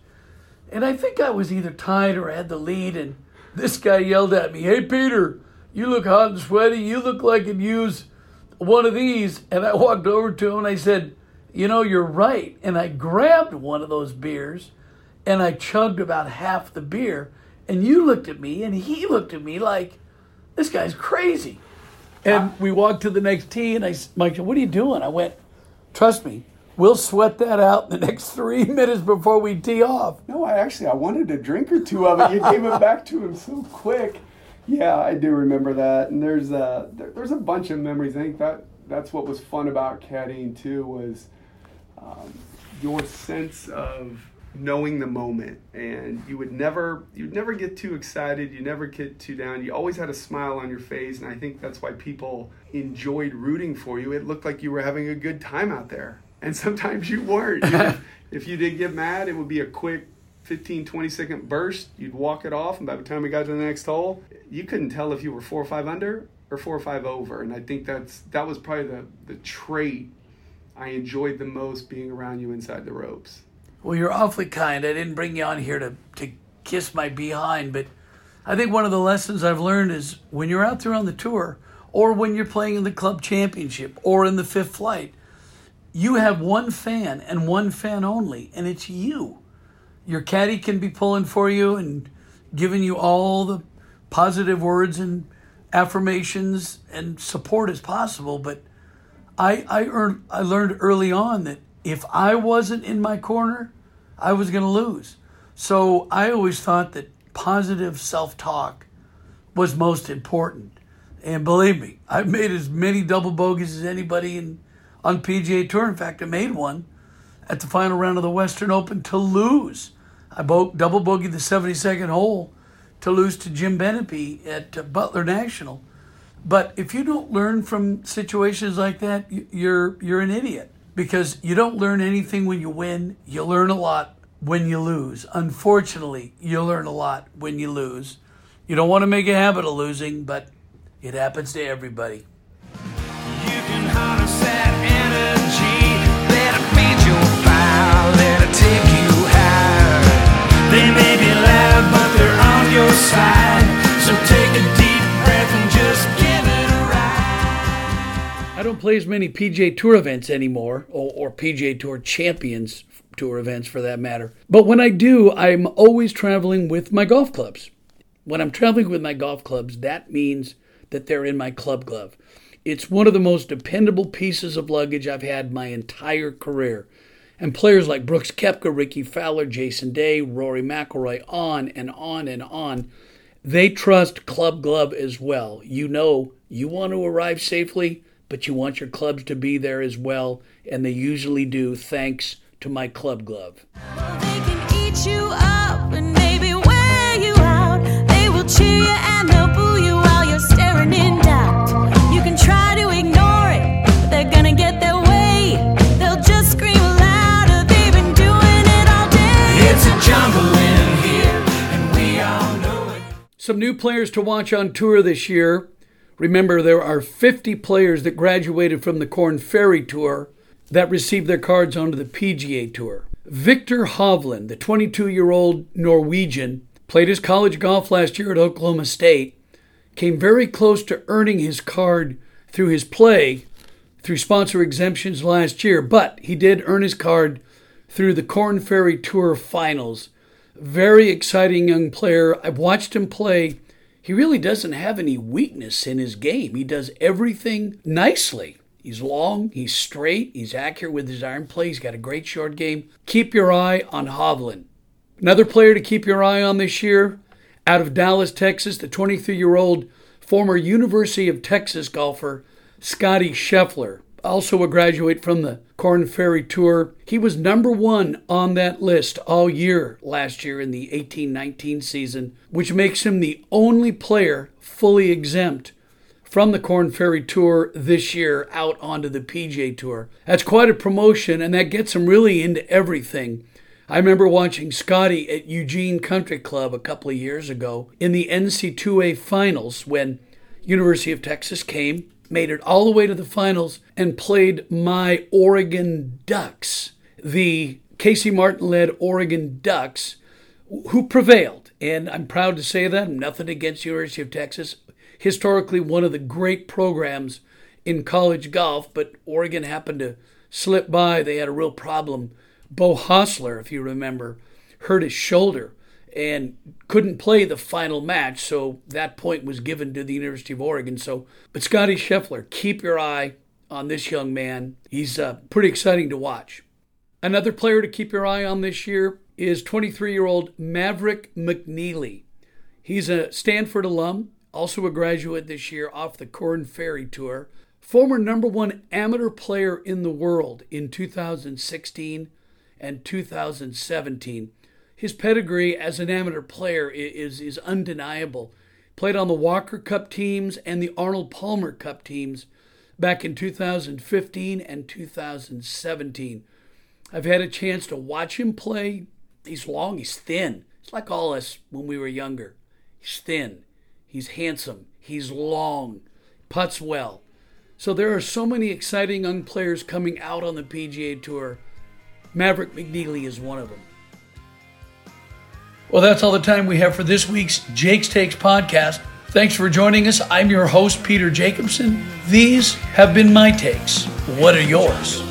And 0.70 0.84
I 0.84 0.96
think 0.96 1.20
I 1.20 1.30
was 1.30 1.52
either 1.52 1.72
tied 1.72 2.16
or 2.16 2.30
had 2.30 2.48
the 2.48 2.56
lead. 2.56 2.96
And 2.96 3.16
this 3.56 3.76
guy 3.78 3.98
yelled 3.98 4.32
at 4.32 4.52
me, 4.52 4.62
Hey, 4.62 4.80
Peter, 4.80 5.40
you 5.74 5.88
look 5.88 6.06
hot 6.06 6.30
and 6.30 6.40
sweaty. 6.40 6.78
You 6.78 7.00
look 7.00 7.24
like 7.24 7.46
you'd 7.46 7.60
use 7.60 8.04
one 8.58 8.86
of 8.86 8.94
these. 8.94 9.42
And 9.50 9.66
I 9.66 9.74
walked 9.74 10.06
over 10.06 10.30
to 10.30 10.50
him 10.52 10.58
and 10.58 10.68
I 10.68 10.76
said, 10.76 11.16
You 11.52 11.66
know, 11.66 11.82
you're 11.82 12.04
right. 12.04 12.56
And 12.62 12.78
I 12.78 12.86
grabbed 12.86 13.54
one 13.54 13.82
of 13.82 13.88
those 13.88 14.12
beers 14.12 14.70
and 15.26 15.42
I 15.42 15.50
chugged 15.50 15.98
about 15.98 16.30
half 16.30 16.72
the 16.72 16.80
beer. 16.80 17.32
And 17.68 17.84
you 17.86 18.04
looked 18.04 18.28
at 18.28 18.40
me, 18.40 18.62
and 18.64 18.74
he 18.74 19.06
looked 19.06 19.32
at 19.32 19.42
me 19.42 19.58
like, 19.58 19.98
this 20.56 20.68
guy's 20.70 20.94
crazy. 20.94 21.58
And 22.24 22.58
we 22.60 22.72
walked 22.72 23.02
to 23.02 23.10
the 23.10 23.20
next 23.20 23.50
tee, 23.50 23.76
and 23.76 23.84
I, 23.84 23.90
s- 23.90 24.10
Mike 24.16 24.36
said, 24.36 24.44
what 24.44 24.56
are 24.56 24.60
you 24.60 24.66
doing? 24.66 25.02
I 25.02 25.08
went, 25.08 25.34
trust 25.94 26.24
me, 26.26 26.44
we'll 26.76 26.96
sweat 26.96 27.38
that 27.38 27.60
out 27.60 27.84
in 27.90 28.00
the 28.00 28.06
next 28.06 28.30
three 28.30 28.64
minutes 28.64 29.00
before 29.00 29.38
we 29.38 29.54
tee 29.54 29.82
off. 29.82 30.18
No, 30.28 30.44
I 30.44 30.58
actually 30.58 30.88
I 30.88 30.94
wanted 30.94 31.30
a 31.30 31.38
drink 31.38 31.70
or 31.72 31.80
two 31.80 32.06
of 32.06 32.20
it. 32.20 32.34
You 32.34 32.40
gave 32.50 32.64
it 32.64 32.78
back 32.80 33.04
to 33.06 33.24
him 33.24 33.34
so 33.36 33.62
quick. 33.72 34.18
Yeah, 34.66 34.98
I 34.98 35.14
do 35.14 35.30
remember 35.30 35.72
that. 35.74 36.10
And 36.10 36.22
there's 36.22 36.50
a 36.52 36.90
there, 36.92 37.10
there's 37.10 37.32
a 37.32 37.36
bunch 37.36 37.70
of 37.70 37.78
memories. 37.78 38.16
I 38.16 38.22
think 38.22 38.38
that 38.38 38.64
that's 38.88 39.12
what 39.12 39.26
was 39.26 39.40
fun 39.40 39.68
about 39.68 40.00
caddying 40.00 40.56
too 40.60 40.84
was 40.84 41.28
um, 41.98 42.32
your 42.82 43.02
sense 43.04 43.68
of 43.68 44.20
knowing 44.54 44.98
the 44.98 45.06
moment. 45.06 45.60
And 45.74 46.22
you 46.28 46.36
would 46.38 46.52
never 46.52 47.04
you'd 47.14 47.32
never 47.32 47.52
get 47.52 47.76
too 47.76 47.94
excited 47.94 48.52
you 48.52 48.60
never 48.60 48.86
get 48.86 49.18
too 49.18 49.36
down. 49.36 49.64
You 49.64 49.74
always 49.74 49.96
had 49.96 50.10
a 50.10 50.14
smile 50.14 50.58
on 50.58 50.68
your 50.68 50.78
face 50.78 51.20
and 51.20 51.28
i 51.28 51.34
think 51.34 51.60
that's 51.60 51.80
why 51.80 51.92
people 51.92 52.50
enjoyed 52.72 53.34
rooting 53.34 53.74
for 53.74 53.98
you. 54.00 54.12
It 54.12 54.26
looked 54.26 54.44
like 54.44 54.62
you 54.62 54.70
were 54.70 54.82
having 54.82 55.08
a 55.08 55.14
good 55.14 55.40
time 55.40 55.70
out 55.70 55.88
there. 55.88 56.20
And 56.42 56.56
sometimes 56.64 57.08
you 57.10 57.22
weren't. 57.22 57.70
Know, 57.70 57.96
if 58.30 58.46
you 58.46 58.56
did 58.56 58.78
get 58.78 58.94
mad 58.94 59.28
it 59.28 59.34
would 59.34 59.48
be 59.48 59.60
a 59.60 59.66
quick 59.66 60.06
15 60.44 60.84
20 60.84 61.08
second 61.08 61.48
burst. 61.48 61.88
You'd 61.96 62.14
walk 62.14 62.44
it 62.44 62.52
off 62.52 62.78
and 62.78 62.86
by 62.86 62.96
the 62.96 63.04
time 63.04 63.22
we 63.22 63.28
got 63.28 63.46
to 63.46 63.52
the 63.52 63.64
next 63.64 63.86
hole 63.86 64.22
you 64.50 64.64
couldn't 64.64 64.90
tell 64.90 65.12
if 65.12 65.22
you 65.22 65.32
were 65.32 65.40
four 65.40 65.62
or 65.62 65.66
five 65.66 65.86
under 65.86 66.28
or 66.50 66.58
four 66.58 66.74
or 66.74 66.80
five 66.80 67.06
over. 67.06 67.42
And 67.42 67.52
i 67.52 67.60
think 67.60 67.86
that's 67.86 68.20
that 68.32 68.46
was 68.46 68.58
probably 68.58 68.88
the 68.88 69.06
the 69.26 69.34
trait 69.36 70.10
i 70.76 70.88
enjoyed 70.88 71.38
the 71.38 71.44
most 71.44 71.88
being 71.88 72.10
around 72.10 72.40
you 72.40 72.50
inside 72.52 72.84
the 72.84 72.92
ropes 72.92 73.42
Well, 73.82 73.96
you're 73.96 74.12
awfully 74.12 74.46
kind. 74.46 74.84
I 74.84 74.92
didn't 74.92 75.14
bring 75.14 75.36
you 75.36 75.44
on 75.44 75.58
here 75.58 75.78
to, 75.78 75.94
to 76.16 76.32
kiss 76.64 76.94
my 76.94 77.08
behind, 77.08 77.72
but 77.72 77.86
I 78.44 78.54
think 78.54 78.72
one 78.72 78.84
of 78.84 78.90
the 78.90 78.98
lessons 78.98 79.42
I've 79.42 79.60
learned 79.60 79.90
is 79.90 80.18
when 80.30 80.48
you're 80.48 80.64
out 80.64 80.80
there 80.80 80.94
on 80.94 81.06
the 81.06 81.12
tour, 81.12 81.58
or 81.92 82.12
when 82.12 82.34
you're 82.34 82.44
playing 82.44 82.76
in 82.76 82.84
the 82.84 82.92
club 82.92 83.22
championship, 83.22 83.98
or 84.02 84.24
in 84.24 84.36
the 84.36 84.44
fifth 84.44 84.76
flight, 84.76 85.14
you 85.92 86.14
have 86.16 86.40
one 86.40 86.70
fan 86.70 87.20
and 87.20 87.48
one 87.48 87.70
fan 87.70 88.04
only, 88.04 88.50
and 88.54 88.66
it's 88.66 88.88
you. 88.88 89.38
Your 90.06 90.20
caddy 90.20 90.58
can 90.58 90.78
be 90.78 90.88
pulling 90.88 91.24
for 91.24 91.50
you 91.50 91.76
and 91.76 92.08
giving 92.54 92.82
you 92.82 92.96
all 92.96 93.44
the 93.44 93.62
positive 94.10 94.62
words 94.62 94.98
and 94.98 95.26
affirmations 95.72 96.80
and 96.92 97.18
support 97.18 97.70
as 97.70 97.80
possible, 97.80 98.38
but 98.38 98.62
I 99.38 99.64
I 99.68 99.84
earned 99.86 100.24
I 100.30 100.42
learned 100.42 100.76
early 100.80 101.12
on 101.12 101.44
that 101.44 101.58
if 101.84 102.04
I 102.12 102.34
wasn't 102.34 102.84
in 102.84 103.00
my 103.00 103.16
corner, 103.16 103.72
I 104.18 104.32
was 104.32 104.50
going 104.50 104.62
to 104.62 104.68
lose. 104.68 105.16
So 105.54 106.06
I 106.10 106.30
always 106.30 106.60
thought 106.60 106.92
that 106.92 107.10
positive 107.32 108.00
self-talk 108.00 108.86
was 109.54 109.76
most 109.76 110.10
important. 110.10 110.78
And 111.22 111.44
believe 111.44 111.80
me, 111.80 111.98
I've 112.08 112.28
made 112.28 112.50
as 112.50 112.68
many 112.68 113.02
double 113.02 113.30
bogeys 113.30 113.76
as 113.76 113.84
anybody 113.84 114.38
in 114.38 114.58
on 115.04 115.22
PGA 115.22 115.68
Tour. 115.68 115.88
In 115.88 115.96
fact, 115.96 116.22
I 116.22 116.26
made 116.26 116.54
one 116.54 116.86
at 117.48 117.60
the 117.60 117.66
final 117.66 117.98
round 117.98 118.16
of 118.16 118.22
the 118.22 118.30
Western 118.30 118.70
Open 118.70 119.02
to 119.04 119.16
lose. 119.16 119.92
I 120.30 120.42
bo- 120.42 120.72
double 120.74 121.02
bogeyed 121.02 121.32
the 121.32 121.38
72nd 121.38 122.08
hole 122.08 122.52
to 123.00 123.10
lose 123.10 123.36
to 123.38 123.50
Jim 123.50 123.78
Benepe 123.78 124.46
at 124.46 124.76
uh, 124.76 124.82
Butler 124.82 125.24
National. 125.24 125.82
But 126.44 126.72
if 126.76 126.94
you 126.94 127.04
don't 127.04 127.32
learn 127.32 127.62
from 127.62 128.04
situations 128.04 128.78
like 128.78 128.98
that, 129.00 129.26
you're 129.30 130.02
you're 130.02 130.20
an 130.20 130.30
idiot 130.30 130.72
because 131.00 131.38
you 131.40 131.54
don't 131.54 131.76
learn 131.76 132.02
anything 132.02 132.44
when 132.44 132.60
you 132.60 132.68
win. 132.68 133.16
You 133.24 133.42
learn 133.44 133.70
a 133.70 133.74
lot 133.74 134.18
when 134.40 134.68
you 134.68 134.78
lose. 134.80 135.24
Unfortunately, 135.32 136.34
you 136.38 136.62
learn 136.62 136.84
a 136.84 136.90
lot 136.90 137.28
when 137.34 137.58
you 137.58 137.70
lose. 137.70 138.18
You 138.66 138.76
don't 138.76 138.90
want 138.90 139.00
to 139.00 139.06
make 139.06 139.26
a 139.26 139.34
habit 139.34 139.64
of 139.64 139.72
losing, 139.72 140.24
but 140.24 140.48
it 141.00 141.14
happens 141.14 141.54
to 141.54 141.64
everybody. 141.64 142.26
They 150.70 150.90
may 150.92 151.16
be 151.16 151.32
loud, 151.32 151.92
but 151.92 152.18
they're 152.18 152.40
on 152.40 152.72
your 152.72 152.90
side. 152.90 153.64
So 154.04 154.12
take 154.26 154.52
a 154.62 154.79
I 158.60 158.62
don't 158.62 158.78
play 158.78 158.98
as 158.98 159.06
many 159.06 159.30
PGA 159.30 159.74
Tour 159.74 159.94
events 159.94 160.28
anymore, 160.28 160.84
or, 160.90 161.10
or 161.14 161.32
PGA 161.32 161.80
Tour 161.80 161.96
Champions 161.96 162.84
Tour 163.16 163.38
events 163.38 163.66
for 163.66 163.80
that 163.80 163.98
matter. 163.98 164.34
But 164.50 164.66
when 164.66 164.80
I 164.80 164.90
do, 164.90 165.32
I'm 165.32 165.66
always 165.66 166.12
traveling 166.12 166.68
with 166.68 166.92
my 166.92 167.06
golf 167.06 167.32
clubs. 167.32 167.70
When 168.24 168.38
I'm 168.38 168.50
traveling 168.50 168.90
with 168.90 169.00
my 169.00 169.14
golf 169.14 169.42
clubs, 169.44 169.78
that 169.78 170.12
means 170.12 170.56
that 170.90 171.06
they're 171.06 171.24
in 171.24 171.38
my 171.38 171.50
club 171.50 171.86
glove. 171.86 172.18
It's 172.62 172.90
one 172.90 173.06
of 173.06 173.14
the 173.14 173.18
most 173.18 173.48
dependable 173.48 174.04
pieces 174.04 174.58
of 174.58 174.68
luggage 174.68 175.08
I've 175.08 175.22
had 175.22 175.54
my 175.54 175.68
entire 175.68 176.30
career. 176.30 176.86
And 177.38 177.54
players 177.54 177.88
like 177.88 178.04
Brooks 178.04 178.30
Koepka, 178.30 178.76
Rickie 178.76 179.04
Fowler, 179.04 179.46
Jason 179.46 179.94
Day, 179.94 180.20
Rory 180.20 180.60
McIlroy, 180.60 181.24
on 181.28 181.70
and 181.70 181.90
on 181.92 182.28
and 182.28 182.42
on, 182.42 182.90
they 183.42 183.70
trust 183.70 184.26
Club 184.26 184.60
Glove 184.60 184.92
as 184.92 185.18
well. 185.18 185.62
You 185.64 185.88
know, 185.88 186.34
you 186.50 186.68
want 186.68 186.92
to 186.92 187.02
arrive 187.02 187.40
safely, 187.40 188.04
but 188.30 188.46
you 188.46 188.54
want 188.54 188.80
your 188.80 188.88
clubs 188.88 189.24
to 189.24 189.36
be 189.36 189.58
there 189.58 189.82
as 189.82 189.98
well, 189.98 190.40
and 190.70 190.86
they 190.86 190.90
usually 190.90 191.44
do 191.44 191.74
thanks 191.74 192.36
to 192.60 192.70
my 192.70 192.86
Club 192.88 193.24
Glove. 193.24 193.66
They 193.74 194.40
can 194.46 194.74
eat 194.74 195.04
you 195.04 195.28
up 195.32 195.92
and 195.92 196.14
maybe 196.14 196.54
wear 196.54 197.20
you 197.20 197.34
out. 197.42 197.82
They 198.08 198.28
will 198.30 198.44
cheer 198.44 198.84
you 198.84 198.96
and 199.18 199.28
they'll 199.28 199.48
boo 199.48 199.82
you 199.82 199.94
while 199.96 200.24
you're 200.24 200.38
staring 200.38 200.92
in 200.92 201.18
doubt. 201.22 201.70
You 202.14 202.22
can 202.22 202.36
try 202.36 202.76
to 202.76 202.90
ignore 202.90 203.50
it, 203.50 203.84
but 203.84 204.10
they're 204.10 204.30
gonna 204.30 204.54
get 204.54 204.78
their 204.78 204.96
way. 204.96 205.56
They'll 205.98 206.22
just 206.22 206.52
scream 206.52 206.78
louder. 206.78 207.66
They've 207.66 207.92
been 207.92 208.14
doing 208.14 208.64
it 208.78 208.88
all 208.88 209.10
day. 209.10 209.72
It's 209.72 209.86
a 209.86 210.08
jungle 210.08 210.54
in 210.54 211.02
here, 211.02 211.42
and 211.74 211.96
we 211.96 212.20
all 212.20 212.56
know 212.58 212.94
it. 212.94 213.02
Some 213.38 213.58
new 213.58 213.74
players 213.74 214.12
to 214.12 214.20
watch 214.20 214.52
on 214.52 214.72
tour 214.72 215.02
this 215.02 215.28
year. 215.28 215.68
Remember, 216.20 216.60
there 216.60 216.82
are 216.82 217.00
50 217.00 217.54
players 217.56 218.02
that 218.02 218.10
graduated 218.10 218.82
from 218.82 218.98
the 218.98 219.06
Korn 219.06 219.38
Ferry 219.38 219.82
Tour 219.82 220.28
that 220.70 220.90
received 220.90 221.26
their 221.26 221.38
cards 221.38 221.78
onto 221.78 221.96
the 221.96 222.04
PGA 222.04 222.72
Tour. 222.74 223.06
Viktor 223.24 223.86
Hovland, 223.86 224.48
the 224.48 224.54
22 224.54 225.08
year 225.08 225.30
old 225.30 225.64
Norwegian, 225.74 226.68
played 226.88 227.08
his 227.08 227.20
college 227.20 227.58
golf 227.58 227.90
last 227.90 228.18
year 228.18 228.30
at 228.32 228.36
Oklahoma 228.36 228.84
State, 228.84 229.34
came 229.96 230.18
very 230.18 230.46
close 230.46 230.82
to 230.82 231.02
earning 231.08 231.38
his 231.38 231.62
card 231.62 232.18
through 232.48 232.68
his 232.68 232.84
play 232.84 233.46
through 234.02 234.18
sponsor 234.18 234.60
exemptions 234.60 235.24
last 235.24 235.64
year, 235.64 235.80
but 235.80 236.20
he 236.20 236.34
did 236.34 236.62
earn 236.66 236.82
his 236.82 236.94
card 236.94 237.40
through 237.88 238.12
the 238.12 238.22
Korn 238.22 238.60
Ferry 238.60 238.98
Tour 238.98 239.34
finals. 239.34 240.10
Very 240.54 241.08
exciting 241.08 241.68
young 241.68 241.90
player. 241.90 242.38
I've 242.44 242.58
watched 242.58 242.94
him 242.94 243.06
play. 243.06 243.58
He 244.02 244.12
really 244.12 244.38
doesn't 244.38 244.72
have 244.72 244.98
any 244.98 245.18
weakness 245.18 245.86
in 245.86 245.98
his 245.98 246.16
game. 246.16 246.54
He 246.54 246.64
does 246.64 246.90
everything 247.00 247.80
nicely. 247.84 248.56
He's 248.82 249.02
long, 249.02 249.50
he's 249.50 249.74
straight, 249.74 250.30
he's 250.34 250.54
accurate 250.54 250.94
with 250.94 251.06
his 251.06 251.22
iron 251.22 251.46
play, 251.46 251.68
he's 251.68 251.78
got 251.78 251.94
a 251.94 251.98
great 251.98 252.26
short 252.26 252.56
game. 252.56 252.88
Keep 253.04 253.34
your 253.34 253.52
eye 253.52 253.82
on 253.90 254.06
Hovland. 254.06 254.64
Another 255.20 255.44
player 255.44 255.74
to 255.74 255.80
keep 255.80 256.06
your 256.06 256.24
eye 256.24 256.42
on 256.42 256.56
this 256.56 256.82
year, 256.82 257.20
out 257.66 257.82
of 257.82 257.92
Dallas, 257.92 258.32
Texas, 258.32 258.78
the 258.78 258.88
23 258.88 259.36
year 259.36 259.56
old 259.56 259.84
former 260.20 260.56
University 260.56 261.28
of 261.28 261.42
Texas 261.42 261.90
golfer, 261.90 262.42
Scotty 262.80 263.32
Scheffler, 263.32 264.00
also 264.24 264.62
a 264.62 264.68
graduate 264.68 265.22
from 265.22 265.42
the 265.42 265.60
Korn 265.76 266.06
Ferry 266.06 266.42
Tour. 266.42 266.94
He 267.06 267.18
was 267.18 267.36
number 267.36 267.70
one 267.70 268.22
on 268.28 268.54
that 268.54 268.82
list 268.82 269.18
all 269.18 269.48
year 269.48 269.98
last 270.02 270.44
year 270.44 270.60
in 270.60 270.70
the 270.70 270.92
18 270.92 271.32
19 271.32 271.80
season, 271.80 272.36
which 272.50 272.72
makes 272.72 273.04
him 273.04 273.20
the 273.20 273.44
only 273.50 273.92
player 273.92 274.50
fully 274.60 275.10
exempt 275.10 275.72
from 276.22 276.52
the 276.52 276.60
Korn 276.60 276.92
Ferry 276.92 277.22
Tour 277.22 277.72
this 277.74 278.14
year 278.14 278.48
out 278.52 278.78
onto 278.80 279.08
the 279.08 279.20
PJ 279.20 279.76
Tour. 279.76 280.08
That's 280.26 280.44
quite 280.44 280.70
a 280.70 280.74
promotion, 280.74 281.42
and 281.42 281.52
that 281.54 281.64
gets 281.64 281.96
him 281.96 282.06
really 282.06 282.42
into 282.42 282.68
everything. 282.70 283.44
I 283.88 283.96
remember 283.96 284.28
watching 284.28 284.70
Scotty 284.70 285.28
at 285.28 285.46
Eugene 285.46 285.98
Country 285.98 286.38
Club 286.38 286.72
a 286.72 286.78
couple 286.78 287.10
of 287.10 287.16
years 287.16 287.50
ago 287.50 287.90
in 287.98 288.12
the 288.12 288.28
NC2A 288.30 289.18
finals 289.18 289.84
when 289.84 290.20
University 290.62 291.10
of 291.10 291.20
Texas 291.20 291.64
came, 291.64 292.08
made 292.30 292.50
it 292.50 292.60
all 292.62 292.84
the 292.84 292.92
way 292.92 293.06
to 293.06 293.14
the 293.14 293.24
finals, 293.24 293.80
and 293.96 294.16
played 294.16 294.70
my 294.70 295.26
Oregon 295.30 296.20
Ducks, 296.24 296.92
the 297.22 297.80
Casey 297.98 298.30
Martin 298.30 298.66
led 298.68 298.96
Oregon 298.98 299.58
Ducks, 299.60 300.16
who 300.90 301.06
prevailed. 301.06 301.72
And 301.80 302.08
I'm 302.08 302.26
proud 302.26 302.56
to 302.56 302.62
say 302.62 302.88
that. 302.88 303.10
Nothing 303.10 303.48
against 303.48 303.84
University 303.84 304.22
of 304.22 304.30
Texas. 304.30 304.76
Historically, 305.18 305.80
one 305.80 306.04
of 306.04 306.12
the 306.12 306.18
great 306.18 306.68
programs 306.68 307.40
in 307.84 308.04
college 308.04 308.50
golf, 308.50 308.92
but 308.94 309.12
Oregon 309.26 309.64
happened 309.64 309.98
to 309.98 310.16
slip 310.48 310.90
by. 310.90 311.22
They 311.22 311.36
had 311.36 311.48
a 311.48 311.52
real 311.52 311.72
problem. 311.72 312.30
Beau 312.70 312.94
Hossler, 312.94 313.60
if 313.60 313.72
you 313.72 313.82
remember, 313.82 314.38
hurt 314.80 315.02
his 315.02 315.12
shoulder 315.12 315.74
and 316.14 316.56
couldn't 316.88 317.18
play 317.18 317.44
the 317.44 317.56
final 317.56 318.00
match, 318.00 318.40
so 318.40 318.80
that 318.88 319.16
point 319.16 319.44
was 319.44 319.60
given 319.60 319.94
to 319.94 320.04
the 320.04 320.14
University 320.14 320.52
of 320.52 320.60
Oregon. 320.60 320.98
So, 320.98 321.26
but 321.52 321.62
Scotty 321.62 321.96
Scheffler, 321.96 322.48
keep 322.50 322.82
your 322.82 322.98
eye 322.98 323.34
on 323.70 323.88
this 323.88 324.10
young 324.10 324.34
man. 324.34 324.76
He's 324.90 325.18
uh, 325.18 325.38
pretty 325.48 325.68
exciting 325.68 326.08
to 326.10 326.16
watch. 326.16 326.62
Another 327.22 327.52
player 327.52 327.82
to 327.82 327.88
keep 327.88 328.12
your 328.12 328.26
eye 328.26 328.44
on 328.44 328.60
this 328.60 328.86
year 328.86 329.20
is 329.36 329.62
23 329.62 330.12
year 330.12 330.26
old 330.26 330.52
Maverick 330.58 331.34
McNealy. 331.34 332.24
He's 332.82 333.08
a 333.08 333.30
Stanford 333.30 333.84
alum, 333.84 334.30
also 334.52 334.84
a 334.86 334.90
graduate 334.90 335.46
this 335.46 335.70
year 335.70 335.90
off 335.92 336.16
the 336.16 336.26
Korn 336.26 336.64
Ferry 336.64 337.06
Tour, 337.06 337.48
former 337.80 338.18
number 338.18 338.48
one 338.48 338.82
amateur 338.90 339.30
player 339.30 339.76
in 339.76 340.02
the 340.02 340.10
world 340.10 340.64
in 340.70 340.88
2016 340.88 342.30
and 342.80 343.04
2017. 343.04 344.50
His 345.00 345.14
pedigree 345.14 345.78
as 345.78 345.98
an 345.98 346.10
amateur 346.10 346.42
player 346.42 346.90
is, 346.90 347.40
is 347.40 347.56
undeniable. 347.60 348.52
Played 348.96 349.16
on 349.16 349.28
the 349.28 349.32
Walker 349.32 349.78
Cup 349.78 350.10
teams 350.10 350.58
and 350.58 350.82
the 350.82 350.92
Arnold 350.94 351.30
Palmer 351.30 351.72
Cup 351.72 352.04
teams 352.04 352.44
back 352.98 353.24
in 353.24 353.34
2015 353.34 354.60
and 354.60 354.86
2017. 354.86 356.44
I've 357.14 357.24
had 357.24 357.40
a 357.40 357.48
chance 357.48 357.86
to 357.86 357.96
watch 357.96 358.38
him 358.38 358.52
play. 358.52 359.06
He's 359.42 359.66
long, 359.66 359.96
he's 359.96 360.18
thin. 360.18 360.66
It's 360.82 360.92
like 360.92 361.10
all 361.10 361.32
us 361.32 361.60
when 361.70 361.86
we 361.86 361.96
were 361.96 362.06
younger. 362.06 362.54
He's 362.98 363.20
thin, 363.20 363.64
he's 364.06 364.28
handsome, 364.28 364.84
he's 364.98 365.30
long, 365.30 366.02
puts 366.50 366.78
well. 366.78 367.22
So 367.78 367.94
there 367.94 368.14
are 368.14 368.20
so 368.20 368.44
many 368.44 368.68
exciting 368.68 369.22
young 369.22 369.44
players 369.44 369.82
coming 369.82 370.20
out 370.20 370.44
on 370.44 370.56
the 370.56 370.62
PGA 370.62 371.22
Tour. 371.22 371.56
Maverick 372.34 372.74
McNealy 372.74 373.24
is 373.24 373.40
one 373.40 373.58
of 373.58 373.70
them. 373.70 373.80
Well, 375.90 376.02
that's 376.02 376.22
all 376.22 376.30
the 376.30 376.38
time 376.38 376.66
we 376.66 376.78
have 376.78 376.94
for 376.94 377.02
this 377.02 377.28
week's 377.28 377.60
Jake's 377.74 378.08
Takes 378.08 378.36
podcast. 378.36 379.00
Thanks 379.28 379.54
for 379.54 379.68
joining 379.68 380.06
us. 380.06 380.20
I'm 380.30 380.48
your 380.48 380.66
host, 380.66 381.02
Peter 381.02 381.30
Jacobsen. 381.30 382.04
These 382.28 382.74
have 382.74 383.12
been 383.12 383.32
my 383.32 383.50
takes. 383.50 384.04
What 384.38 384.54
are 384.54 384.62
yours? 384.62 385.29